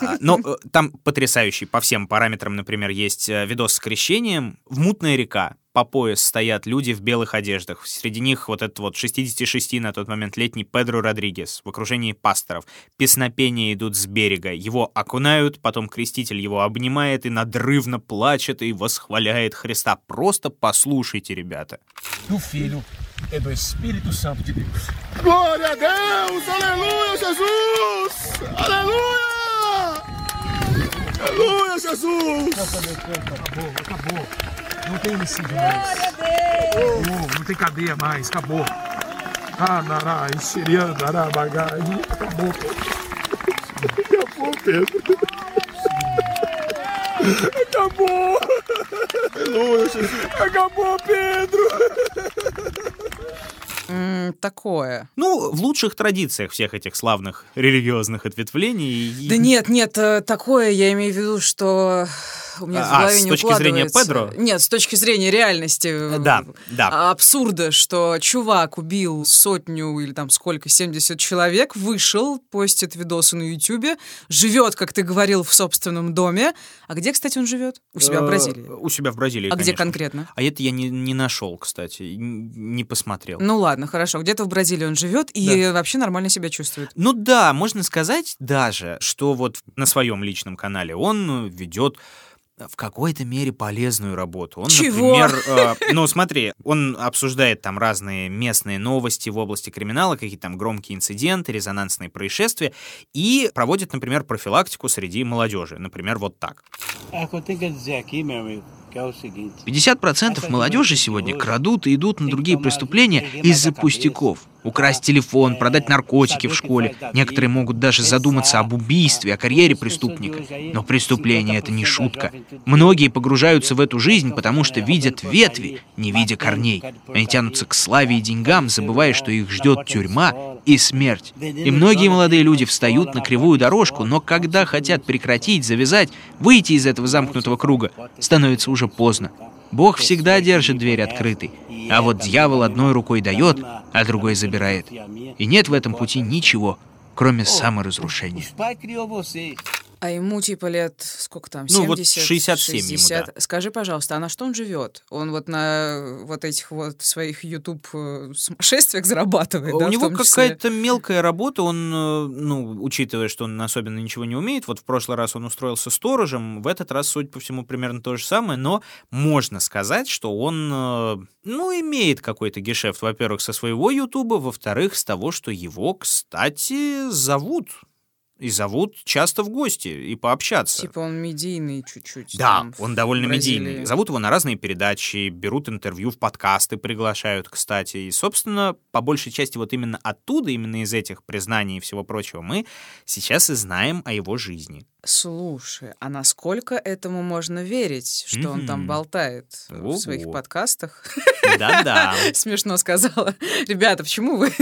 [0.00, 4.58] А, но э, там потрясающий по всем параметрам, например, есть видос с крещением.
[4.66, 7.86] В мутная река, по пояс стоят люди в белых одеждах.
[7.86, 12.64] Среди них вот этот вот 66 на тот момент летний Педро Родригес в окружении пасторов.
[12.98, 14.52] Песнопения идут с берега.
[14.52, 19.96] Его окунают, потом креститель его обнимает и надрывно плачет и восхваляет Христа.
[20.06, 21.78] Просто послушайте, ребята.
[22.28, 22.82] Do Filho
[23.32, 24.90] e do Espírito Santo de Deus.
[25.22, 26.42] Glória a Deus!
[26.48, 28.14] Aleluia, Jesus!
[28.56, 29.32] Aleluia!
[31.22, 32.58] Aleluia, Jesus!
[32.58, 34.61] Acabou, acabou.
[34.88, 35.82] Não tem homicídio mais.
[35.82, 37.06] Glória a Deus!
[37.06, 38.64] Acabou, não tem cadeia mais, acabou.
[39.58, 39.82] Ah,
[40.40, 42.00] seria dará bagagem.
[42.10, 42.48] Acabou,
[43.82, 45.02] Acabou, Pedro.
[47.62, 48.38] Acabou.
[50.40, 51.68] Acabou, Pedro.
[54.40, 55.08] Такое.
[55.16, 59.28] Ну, в лучших традициях всех этих славных религиозных ответвлений.
[59.28, 62.06] Да нет, нет, э, такое я имею в виду, что
[62.60, 64.30] у меня а, в голове с не точки зрения Педро?
[64.36, 66.18] Нет, с точки зрения реальности.
[66.18, 67.10] Да, да.
[67.10, 73.96] Абсурда, что чувак убил сотню или там сколько, 70 человек, вышел, постит видосы на Ютубе,
[74.28, 76.52] живет, как ты говорил, в собственном доме.
[76.88, 77.80] А где, кстати, он живет?
[77.94, 78.68] У себя в э, Бразилии?
[78.68, 80.28] У себя в Бразилии, А где конкретно?
[80.34, 83.40] А это я не, не нашел, кстати, не посмотрел.
[83.40, 84.20] Ну ладно, хорошо.
[84.20, 85.72] Где-то в Бразилии он живет и да.
[85.72, 86.90] вообще нормально себя чувствует.
[86.94, 91.98] Ну да, можно сказать даже, что вот на своем личном канале он ведет
[92.68, 94.60] в какой-то мере полезную работу.
[94.60, 95.16] Он, Чего?
[95.16, 100.58] например, э, ну смотри, он обсуждает там разные местные новости в области криминала, какие-то там
[100.58, 102.72] громкие инциденты, резонансные происшествия,
[103.14, 105.78] и проводит, например, профилактику среди молодежи.
[105.78, 106.62] Например, вот так.
[108.94, 114.46] 50% молодежи сегодня крадут и идут на другие преступления из-за пустяков.
[114.64, 116.94] Украсть телефон, продать наркотики в школе.
[117.12, 120.42] Некоторые могут даже задуматься об убийстве, о карьере преступника.
[120.72, 122.30] Но преступление— это не шутка.
[122.64, 126.82] Многие погружаются в эту жизнь, потому что видят ветви, не видя корней.
[127.08, 130.32] Они тянутся к славе и деньгам, забывая, что их ждет тюрьма
[130.64, 131.34] и смерть.
[131.40, 136.86] И многие молодые люди встают на кривую дорожку, но когда хотят прекратить, завязать, выйти из
[136.86, 139.32] этого замкнутого круга, становится уже поздно.
[139.72, 141.50] Бог всегда держит дверь открытой,
[141.90, 143.58] а вот дьявол одной рукой дает,
[143.92, 144.86] а другой забирает.
[145.38, 146.78] И нет в этом пути ничего,
[147.14, 148.44] кроме саморазрушения.
[150.02, 151.68] А ему типа лет сколько там?
[151.68, 153.10] 70, ну вот 67 60.
[153.10, 153.40] ему, да.
[153.40, 155.04] Скажи, пожалуйста, а на что он живет?
[155.10, 160.70] Он вот на вот этих вот своих YouTube э, сумасшествиях зарабатывает, У да, него какая-то
[160.70, 165.16] мелкая работа, он, э, ну, учитывая, что он особенно ничего не умеет, вот в прошлый
[165.16, 168.82] раз он устроился сторожем, в этот раз, судя по всему, примерно то же самое, но
[169.12, 175.04] можно сказать, что он, э, ну, имеет какой-то гешефт, во-первых, со своего YouTube, во-вторых, с
[175.04, 177.68] того, что его, кстати, зовут
[178.42, 180.82] и зовут часто в гости и пообщаться.
[180.82, 182.36] Типа он медийный чуть-чуть.
[182.36, 183.86] Да, там, он довольно медийный.
[183.86, 187.98] Зовут его на разные передачи, берут интервью в подкасты, приглашают, кстати.
[187.98, 192.42] И, собственно, по большей части вот именно оттуда, именно из этих признаний и всего прочего,
[192.42, 192.66] мы
[193.04, 194.86] сейчас и знаем о его жизни.
[195.04, 198.52] Слушай, а насколько этому можно верить, что mm-hmm.
[198.52, 199.94] он там болтает Ого.
[199.94, 201.04] в своих подкастах?
[201.58, 202.14] Да-да.
[202.34, 203.34] Смешно сказала.
[203.66, 204.52] Ребята, почему вы...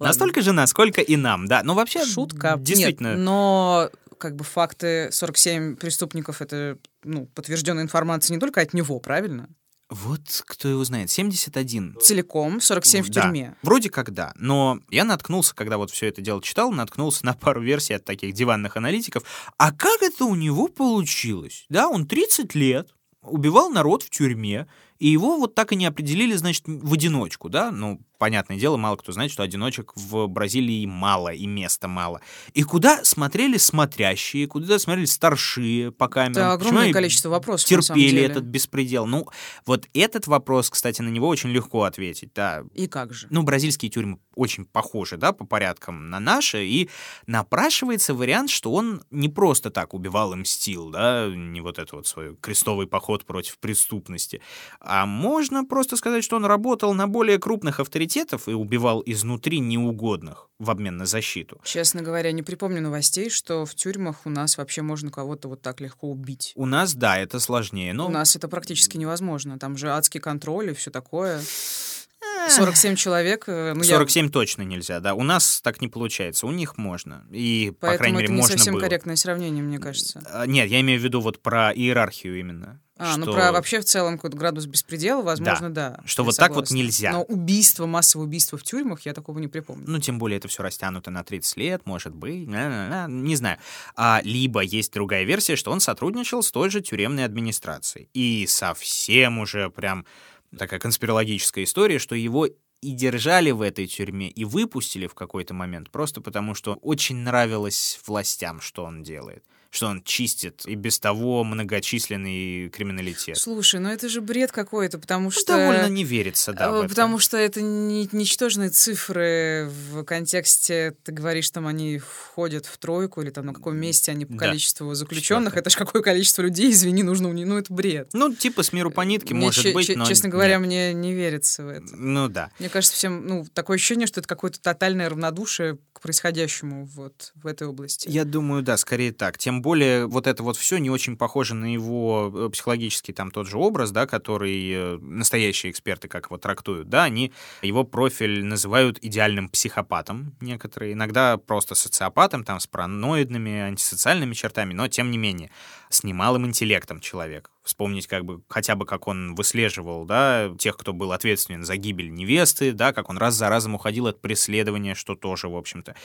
[0.00, 1.62] Настолько же, насколько и нам, да.
[1.62, 2.56] Ну, вообще, Шутка.
[2.58, 3.14] Действительно.
[3.24, 9.48] Но как бы факты 47 преступников— это ну, подтвержденная информация не только от него, правильно?
[9.90, 11.10] Вот кто его знает.
[11.10, 11.96] 71.
[12.00, 13.22] Целиком, 47 в да.
[13.22, 13.54] тюрьме.
[13.62, 14.32] Вроде как да.
[14.36, 18.32] Но я наткнулся, когда вот все это дело читал, наткнулся на пару версий от таких
[18.32, 19.24] диванных аналитиков.
[19.58, 21.66] А как это у него получилось?
[21.68, 24.66] Да, он 30 лет, убивал народ в тюрьме,
[25.04, 27.70] и его вот так и не определили, значит, в одиночку, да?
[27.70, 32.22] Ну, понятное дело, мало кто знает, что одиночек в Бразилии мало и места мало.
[32.54, 36.44] И куда смотрели смотрящие, куда смотрели старшие по камерам?
[36.44, 39.04] Это огромное Почему количество вопросов, Терпели этот беспредел.
[39.04, 39.28] Ну,
[39.66, 42.64] вот этот вопрос, кстати, на него очень легко ответить, да.
[42.72, 43.26] И как же?
[43.28, 46.88] Ну, бразильские тюрьмы очень похожи, да, по порядкам на наши, и
[47.26, 52.06] напрашивается вариант, что он не просто так убивал и мстил, да, не вот это вот
[52.06, 54.40] свой крестовый поход против преступности,
[54.96, 60.48] а можно просто сказать, что он работал на более крупных авторитетов и убивал изнутри неугодных
[60.60, 61.60] в обмен на защиту.
[61.64, 65.80] Честно говоря, не припомню новостей, что в тюрьмах у нас вообще можно кого-то вот так
[65.80, 66.52] легко убить.
[66.54, 68.06] У нас, да, это сложнее, но...
[68.06, 69.58] У нас это практически невозможно.
[69.58, 71.42] Там же адский контроль и все такое.
[72.48, 73.44] 47 человек.
[73.48, 74.30] Э, ну, 47 я...
[74.30, 75.14] точно нельзя, да.
[75.14, 77.26] У нас так не получается, у них можно.
[77.32, 78.82] И, Поэтому по крайней мере, это не можно совсем было.
[78.82, 80.22] корректное сравнение, мне кажется.
[80.30, 82.80] А, нет, я имею в виду вот про иерархию именно.
[82.96, 83.32] А, ну, что...
[83.32, 85.90] ну про вообще в целом какой-то градус беспредела, возможно, да.
[85.90, 86.54] да что вот согласна.
[86.54, 87.12] так вот нельзя.
[87.12, 89.84] Но убийство, массовое убийство в тюрьмах, я такого не припомню.
[89.86, 93.58] Ну, тем более это все растянуто на 30 лет, может быть, не знаю.
[93.96, 98.08] А, либо есть другая версия, что он сотрудничал с той же тюремной администрацией.
[98.14, 100.06] И совсем уже прям
[100.56, 105.90] такая конспирологическая история, что его и держали в этой тюрьме, и выпустили в какой-то момент,
[105.90, 109.42] просто потому что очень нравилось властям, что он делает
[109.74, 113.36] что он чистит и без того многочисленный криминалитет.
[113.36, 115.56] Слушай, ну это же бред какой-то, потому Ну, что...
[115.56, 116.84] довольно не верится, да.
[116.84, 116.88] Э.
[116.88, 123.20] Потому что это не, ничтожные цифры в контексте, ты говоришь, там они входят в тройку,
[123.22, 124.46] или там на каком месте они по Да.
[124.46, 125.54] количеству заключенных.
[125.54, 125.60] Четвертое.
[125.60, 128.10] Это ж какое количество людей, извини, нужно Ну, это бред.
[128.12, 130.66] Ну, типа с миру по нитке, Мне, может быть, но честно говоря, нет.
[130.66, 131.96] мне не верится в это.
[131.96, 132.50] Ну да.
[132.60, 137.46] Мне кажется, всем, ну, такое ощущение, что это какое-то тотальное равнодушие к происходящему вот в
[137.46, 138.08] этой области.
[138.08, 139.36] Я думаю, да, скорее так.
[139.38, 143.48] Тем более вот это вот все не очень похоже на его э, психологический там тот
[143.48, 148.98] же образ, да, который э, настоящие эксперты как его трактуют, да, они его профиль называют
[149.00, 155.50] идеальным психопатом некоторые, иногда просто социопатом, там, с параноидными, антисоциальными чертами, но тем не менее
[155.88, 157.50] с немалым интеллектом человек.
[157.64, 162.12] Вспомнить как бы хотя бы, как он выслеживал, да, тех, кто был ответственен за гибель
[162.12, 165.96] невесты, да, как он раз за разом уходил от преследования, что тоже, в общем-то.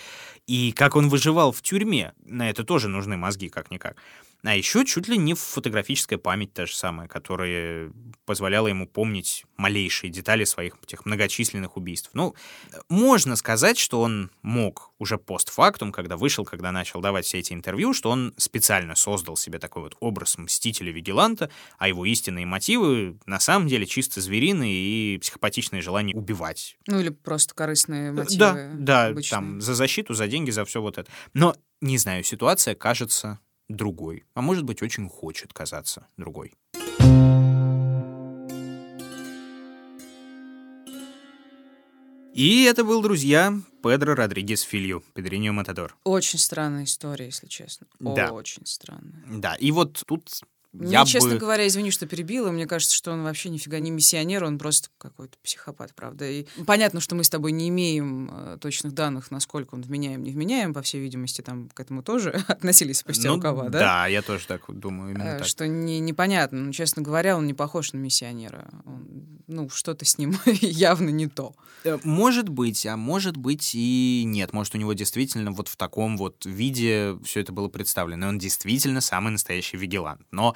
[0.48, 3.98] И как он выживал в тюрьме, на это тоже нужны мозги, как-никак.
[4.44, 7.92] А еще чуть ли не фотографическая память та же самая, которая
[8.26, 12.12] позволяла ему помнить малейшие детали своих этих многочисленных убийств.
[12.14, 12.36] Ну,
[12.88, 17.94] можно сказать, что он мог уже постфактум, когда вышел, когда начал давать все эти интервью,
[17.94, 23.70] что он специально создал себе такой вот образ мстителя-вигеланта, а его истинные мотивы на самые
[23.70, 26.78] деле чисто звериные и психопатичное желание убивать.
[26.88, 28.40] Ну, или просто корыстные мотивы.
[28.40, 29.38] Да, да, обычные.
[29.38, 31.12] там за защиту, за деньги, за все вот это.
[31.34, 34.26] Но, не знаю, ситуация кажется другой.
[34.34, 36.54] А может быть, очень хочет казаться другой.
[42.34, 43.54] И это был, друзья,
[43.84, 45.98] Педро Родригес Филью, Педриньо Матадор.
[46.04, 47.88] Очень странная история, если честно.
[48.00, 48.32] Да.
[48.32, 49.24] Очень странная.
[49.28, 50.30] Да, и вот тут
[50.72, 51.38] Мне, я честно бы...
[51.38, 52.52] говоря, извини, что перебила.
[52.52, 56.30] Мне кажется, что он вообще нифига не миссионер, он просто какой-то психопат, правда.
[56.30, 60.32] И понятно, что мы с тобой не имеем э, точных данных, насколько он вменяем, не
[60.32, 63.80] вменяем, по всей видимости, там к этому тоже относились спустя Ну, рукава, да?
[63.80, 65.48] Да, я тоже так думаю, именно Э, так.
[65.48, 66.60] Что не, непонятно.
[66.60, 68.70] Но, честно говоря, он не похож на миссионера.
[68.86, 69.08] Он,
[69.48, 71.56] ну, что-то с ним явно не то.
[71.84, 74.54] Э, Может быть, а может быть и нет.
[74.54, 78.28] Может, у него действительно вот в таком вот виде все это было представлено.
[78.28, 80.22] И он действительно самый настоящий вигелант.
[80.32, 80.56] Но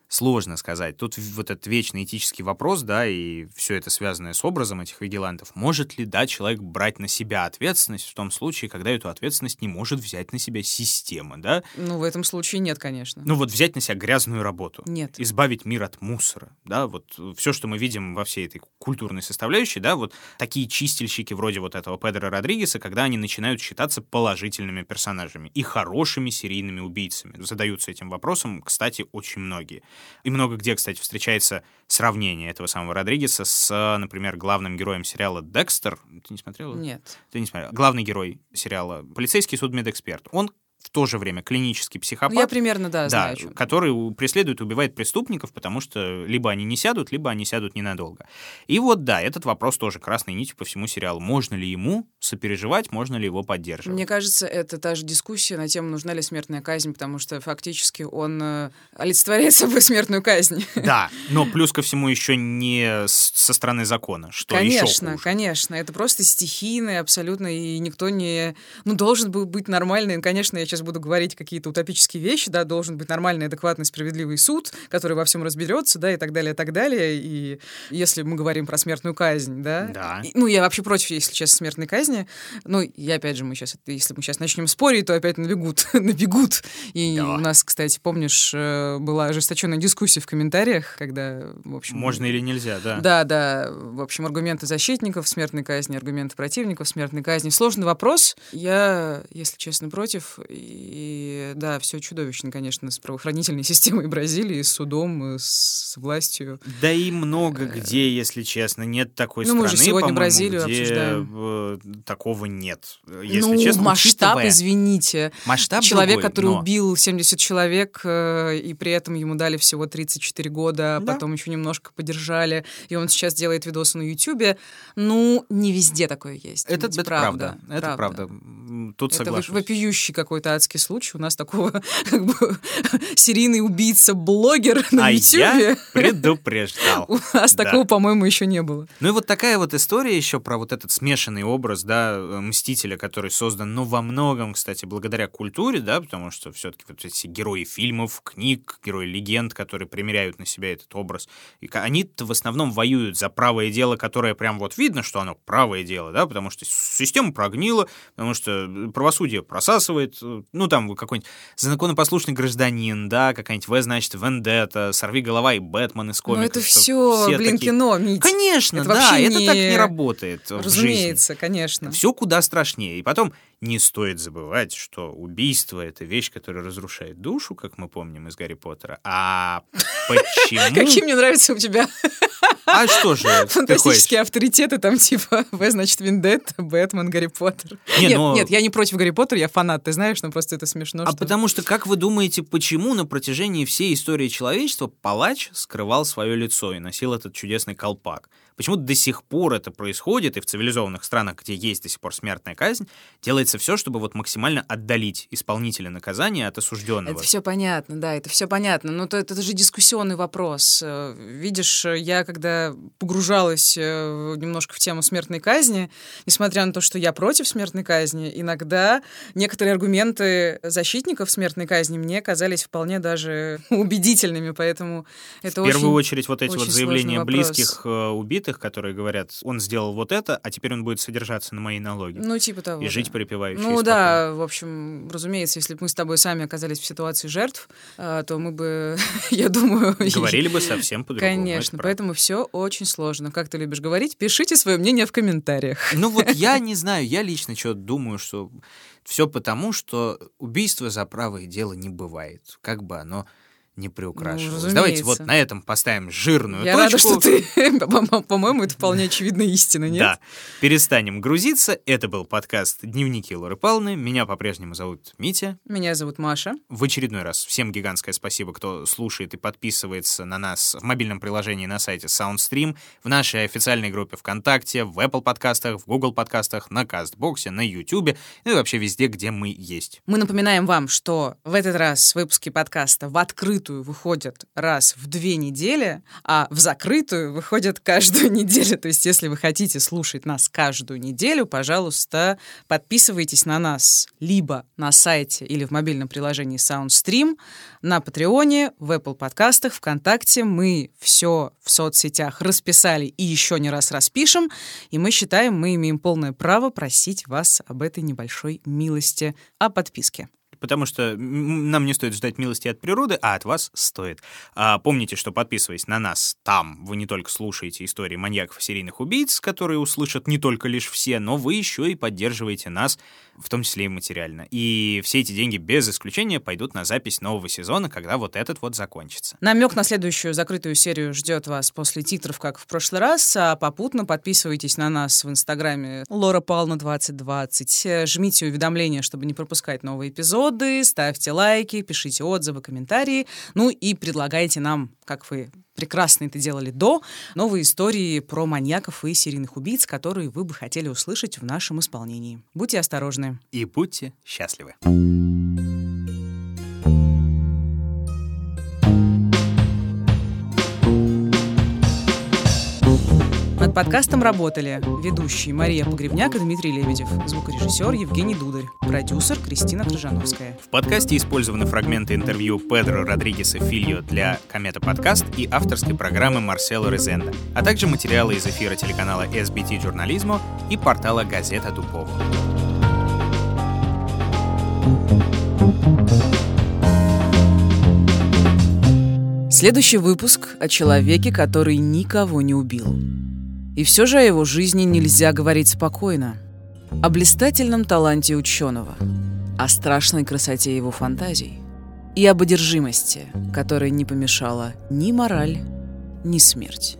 [0.11, 0.97] сложно сказать.
[0.97, 5.55] Тут вот этот вечный этический вопрос, да, и все это связанное с образом этих вигелантов.
[5.55, 9.69] Может ли, да, человек брать на себя ответственность в том случае, когда эту ответственность не
[9.69, 11.63] может взять на себя система, да?
[11.77, 13.23] Ну, в этом случае нет, конечно.
[13.25, 14.83] Ну вот взять на себя грязную работу.
[14.85, 15.17] Нет.
[15.17, 19.79] Избавить мир от мусора, да, вот все, что мы видим во всей этой культурной составляющей,
[19.79, 25.49] да, вот такие чистильщики вроде вот этого Педро Родригеса, когда они начинают считаться положительными персонажами
[25.53, 27.41] и хорошими серийными убийцами.
[27.41, 29.83] Задаются этим вопросом, кстати, очень многие.
[30.23, 35.99] И много где, кстати, встречается сравнение этого самого Родригеса с, например, главным героем сериала «Декстер».
[36.27, 36.75] Ты не смотрела?
[36.75, 37.17] Нет.
[37.31, 37.71] Ты не смотрел.
[37.71, 40.27] Главный герой сериала «Полицейский судмедэксперт».
[40.31, 42.37] Он в то же время клинический психопат.
[42.37, 46.75] Я примерно, да, Да, знаю, который преследует и убивает преступников, потому что либо они не
[46.75, 48.25] сядут, либо они сядут ненадолго.
[48.67, 51.19] И вот да, этот вопрос тоже красной нитью по всему сериалу.
[51.19, 53.95] Можно ли ему сопереживать, можно ли его поддерживать?
[53.95, 58.03] Мне кажется, это та же дискуссия на тему, нужна ли смертная казнь, потому что фактически
[58.03, 60.65] он э, олицетворяет собой смертную казнь.
[60.91, 65.75] Да, но плюс ко всему еще не со стороны закона, что еще конечно, конечно.
[65.75, 68.55] Это просто стихийно абсолютно, и никто не...
[68.83, 72.97] Ну, должен был быть нормальный, конечно, я сейчас буду говорить какие-то утопические вещи, да, должен
[72.97, 76.71] быть нормальный, адекватный, справедливый суд, который во всем разберется, да, и так далее, и так
[76.71, 77.15] далее.
[77.15, 77.59] И
[77.89, 79.89] если мы говорим про смертную казнь, да...
[79.93, 80.21] Да.
[80.23, 82.27] И- ну, я вообще против, если честно, смертной казни.
[82.63, 86.63] Ну, и опять же, мы сейчас, если мы сейчас начнем спорить, то опять набегут, набегут.
[86.93, 87.33] И Да.
[87.33, 91.97] у нас, кстати, помнишь, э, была ожесточенная дискуссия в комментариях, когда, в общем...
[91.97, 92.99] Можно или нельзя, да.
[93.01, 93.69] Да, да.
[93.71, 97.49] В общем, аргументы защитников смертной казни, аргументы противников смертной казни.
[97.49, 98.35] Сложный вопрос.
[98.51, 100.39] Я, если честно, против.
[100.65, 106.59] И да, все чудовищно, конечно, с правоохранительной системой Бразилии, с судом, с властью.
[106.81, 110.63] Да и много где, если честно, нет такой Э, Ну, мы страны, же сегодня Бразилию
[110.65, 111.31] где обсуждаем.
[111.35, 112.99] э, такого нет.
[113.23, 115.31] Если ну, честно, масштаб, учитывая- извините.
[115.45, 119.87] Масштаб Человек, другой, который но- убил 70 человек, э, и при этом ему дали всего
[119.87, 121.13] 34 года, а Да.
[121.13, 124.57] потом еще немножко подержали, и он сейчас делает видосы на Ютубе.
[124.95, 126.67] Ну, не везде такое есть.
[126.69, 127.57] Это, ведь это правда.
[127.69, 128.23] Это правда.
[128.23, 129.49] М, Тут Это соглашусь.
[129.49, 131.11] воп- вопиющий какой-то адский случай.
[131.15, 131.71] У нас такого
[132.09, 132.33] как бы
[133.15, 135.77] серийный убийца-блогер на а я Ютубе.
[135.93, 137.05] предупреждал.
[137.09, 137.63] У нас Да.
[137.63, 138.87] такого, по-моему, еще не было.
[138.99, 143.31] Ну и вот такая вот история еще про вот этот смешанный образ, да, Мстителя, который
[143.31, 148.21] создан, ну, во многом, кстати, благодаря культуре, да, потому что все-таки вот эти герои фильмов,
[148.23, 151.27] книг, герои легенд, которые примеряют на себя этот образ,
[151.59, 155.35] и ка- они-то в основном воюют за правое дело, которое прям вот видно, что оно
[155.45, 161.29] правое дело, да, потому что система прогнила, потому что правосудие просасывает э, ну, там какой-нибудь
[161.55, 166.55] законопослушный гражданин, да, какая-нибудь В, значит, Вендетта, Сорви голова и Бэтмен из комиксов.
[166.55, 167.71] Ну, это все, все блин, такие...
[167.71, 168.21] кино, Мить.
[168.21, 169.45] Конечно, это да, вообще это не...
[169.45, 171.39] так не работает в Разумеется, жизни.
[171.39, 171.91] конечно.
[171.91, 172.99] Все куда страшнее.
[172.99, 178.27] И потом не стоит забывать, что убийство— это вещь, которая разрушает душу, как мы помним
[178.27, 178.99] из Гарри Поттера.
[179.03, 179.63] А
[180.07, 180.61] почему...
[180.73, 181.87] Какие мне нравятся у тебя
[182.65, 187.77] А что же фантастические авторитеты, там типа В, значит, Виндетта, Бэтмен, Гарри Поттер.
[187.99, 190.55] Не, Нет, но- нет, я не против Гарри Поттера, я фанат, ты знаешь, но просто
[190.55, 191.03] это смешно.
[191.03, 196.05] А что- потому что, как вы думаете, почему на протяжении всей истории человечества палач скрывал
[196.05, 198.29] свое лицо и носил этот чудесный колпак?
[198.55, 202.13] Почему до сих пор это происходит, и в цивилизованных странах, где есть до сих пор
[202.13, 202.87] смертная казнь,
[203.21, 207.15] делается все, чтобы вот максимально отдалить исполнителя наказания от осужденного?
[207.15, 208.91] Это все понятно, да, это все понятно.
[208.91, 210.81] Но то, это, же дискуссионный вопрос.
[210.83, 215.89] Э, Видишь, э, я когда погружалась э, немножко в тему смертной казни,
[216.25, 219.01] несмотря на то, что я против смертной казни, иногда
[219.35, 225.05] некоторые аргументы защитников смертной казни мне казались вполне даже убедительными, поэтому
[225.41, 226.07] это в первую очень...
[226.07, 228.07] очередь вот эти вот заявления близких э,
[228.41, 232.17] убитых, которые говорят, он сделал вот это, а теперь он будет содержаться на моей налоги.
[232.17, 232.83] Ну, типа того.
[232.83, 233.11] и жить да.
[233.11, 233.59] припеваючи.
[233.59, 237.27] и Ну да, в общем, разумеется, если бы мы с тобой сами оказались в ситуации
[237.27, 238.97] жертв, э, то мы бы,
[239.31, 239.95] я думаю...
[240.13, 241.35] Говорили бы совсем по-другому.
[241.35, 243.31] Конечно, поэтому все очень сложно.
[243.31, 245.93] Как ты любишь говорить, пишите свое мнение в комментариях.
[245.93, 248.51] Ну вот я не знаю, я лично что думаю, что
[249.03, 253.25] все потому, что убийство за правое дело не бывает, как бы оно
[253.75, 254.63] не приукрашивалось.
[254.63, 257.19] Ну, Давайте вот на этом поставим жирную Я рада, точку.
[257.19, 257.79] что ты...
[257.79, 259.99] по- По-моему, это вполне очевидная истина, нет?
[259.99, 260.19] Да,
[260.59, 261.79] перестанем грузиться.
[261.85, 263.95] Это был подкаст «Дневники Лоры Павловны».
[263.95, 265.57] Меня по-прежнему зовут Митя.
[265.65, 266.53] Меня зовут Маша.
[266.69, 271.65] В очередной раз всем гигантское спасибо, кто слушает и подписывается на нас в мобильном приложении
[271.65, 276.85] на сайте SoundStream, в нашей официальной группе ВКонтакте, в Apple подкастах, в Google подкастах, на
[276.85, 280.01] Кастбоксе, на YouTube, ну и вообще везде, где мы есть.
[280.05, 285.35] Мы напоминаем вам, что в этот раз выпуски подкаста в открытую выходят раз в две
[285.35, 288.77] недели, а в закрытую выходят каждую неделю.
[288.77, 294.91] То есть, если вы хотите слушать нас каждую неделю, пожалуйста, подписывайтесь на нас либо на
[294.91, 297.37] сайте или в мобильном приложении SoundStream,
[297.81, 300.43] на Патреоне, в Apple подкастах, ВКонтакте.
[300.43, 304.49] Мы все в соцсетях расписали и еще не раз распишем.
[304.89, 310.29] И мы считаем, мы имеем полное право просить вас об этой небольшой милости, о подписке.
[310.61, 314.21] Потому что нам не стоит ждать милости от природы, а от вас стоит.
[314.55, 319.01] А, помните, что подписываясь на нас там, вы не только слушаете истории маньяков и серийных
[319.01, 322.99] убийц, которые услышат не только лишь все, но вы еще и поддерживаете нас,
[323.37, 324.47] в том числе и материально.
[324.51, 328.75] И все эти деньги без исключения пойдут на запись нового сезона, когда вот этот вот
[328.75, 329.37] закончится.
[329.41, 334.05] Намек на следующую закрытую серию ждет вас после титров, как в прошлый раз, а попутно
[334.05, 337.85] подписывайтесь на нас в Инстаграме Лора Павловна 2020.
[337.85, 340.11] Э, Жмите уведомления, чтобы не пропускать новые
[340.51, 346.71] эпизоды, ставьте лайки, пишите отзывы, комментарии, ну и предлагайте нам, как вы прекрасно это делали
[346.71, 347.01] до,
[347.35, 352.41] новые истории про маньяков и серийных убийц, которые вы бы хотели услышать в нашем исполнении.
[352.53, 353.39] Будьте осторожны.
[353.51, 354.75] И будьте счастливы.
[363.71, 370.57] Над подкастом работали ведущие Мария Погребняк и Дмитрий Лебедев, звукорежиссер Евгений Дударь, продюсер Кристина Крыжановская.
[370.61, 376.89] В подкасте использованы фрагменты интервью Педро Родригеса Фильо для Комета Подкаст и авторской программы Марсело
[376.89, 382.09] Резенда, а также материалы из эфира телеканала SBT Журнализмо и портала Газета Дубова.
[389.49, 392.97] Следующий выпуск о человеке, который никого не убил.
[393.75, 396.37] И все же о его жизни нельзя говорить спокойно.
[397.01, 398.95] О блистательном таланте ученого,
[399.57, 401.59] о страшной красоте его фантазий
[402.15, 405.59] и об одержимости, которой не помешала ни мораль,
[406.25, 406.97] ни смерть.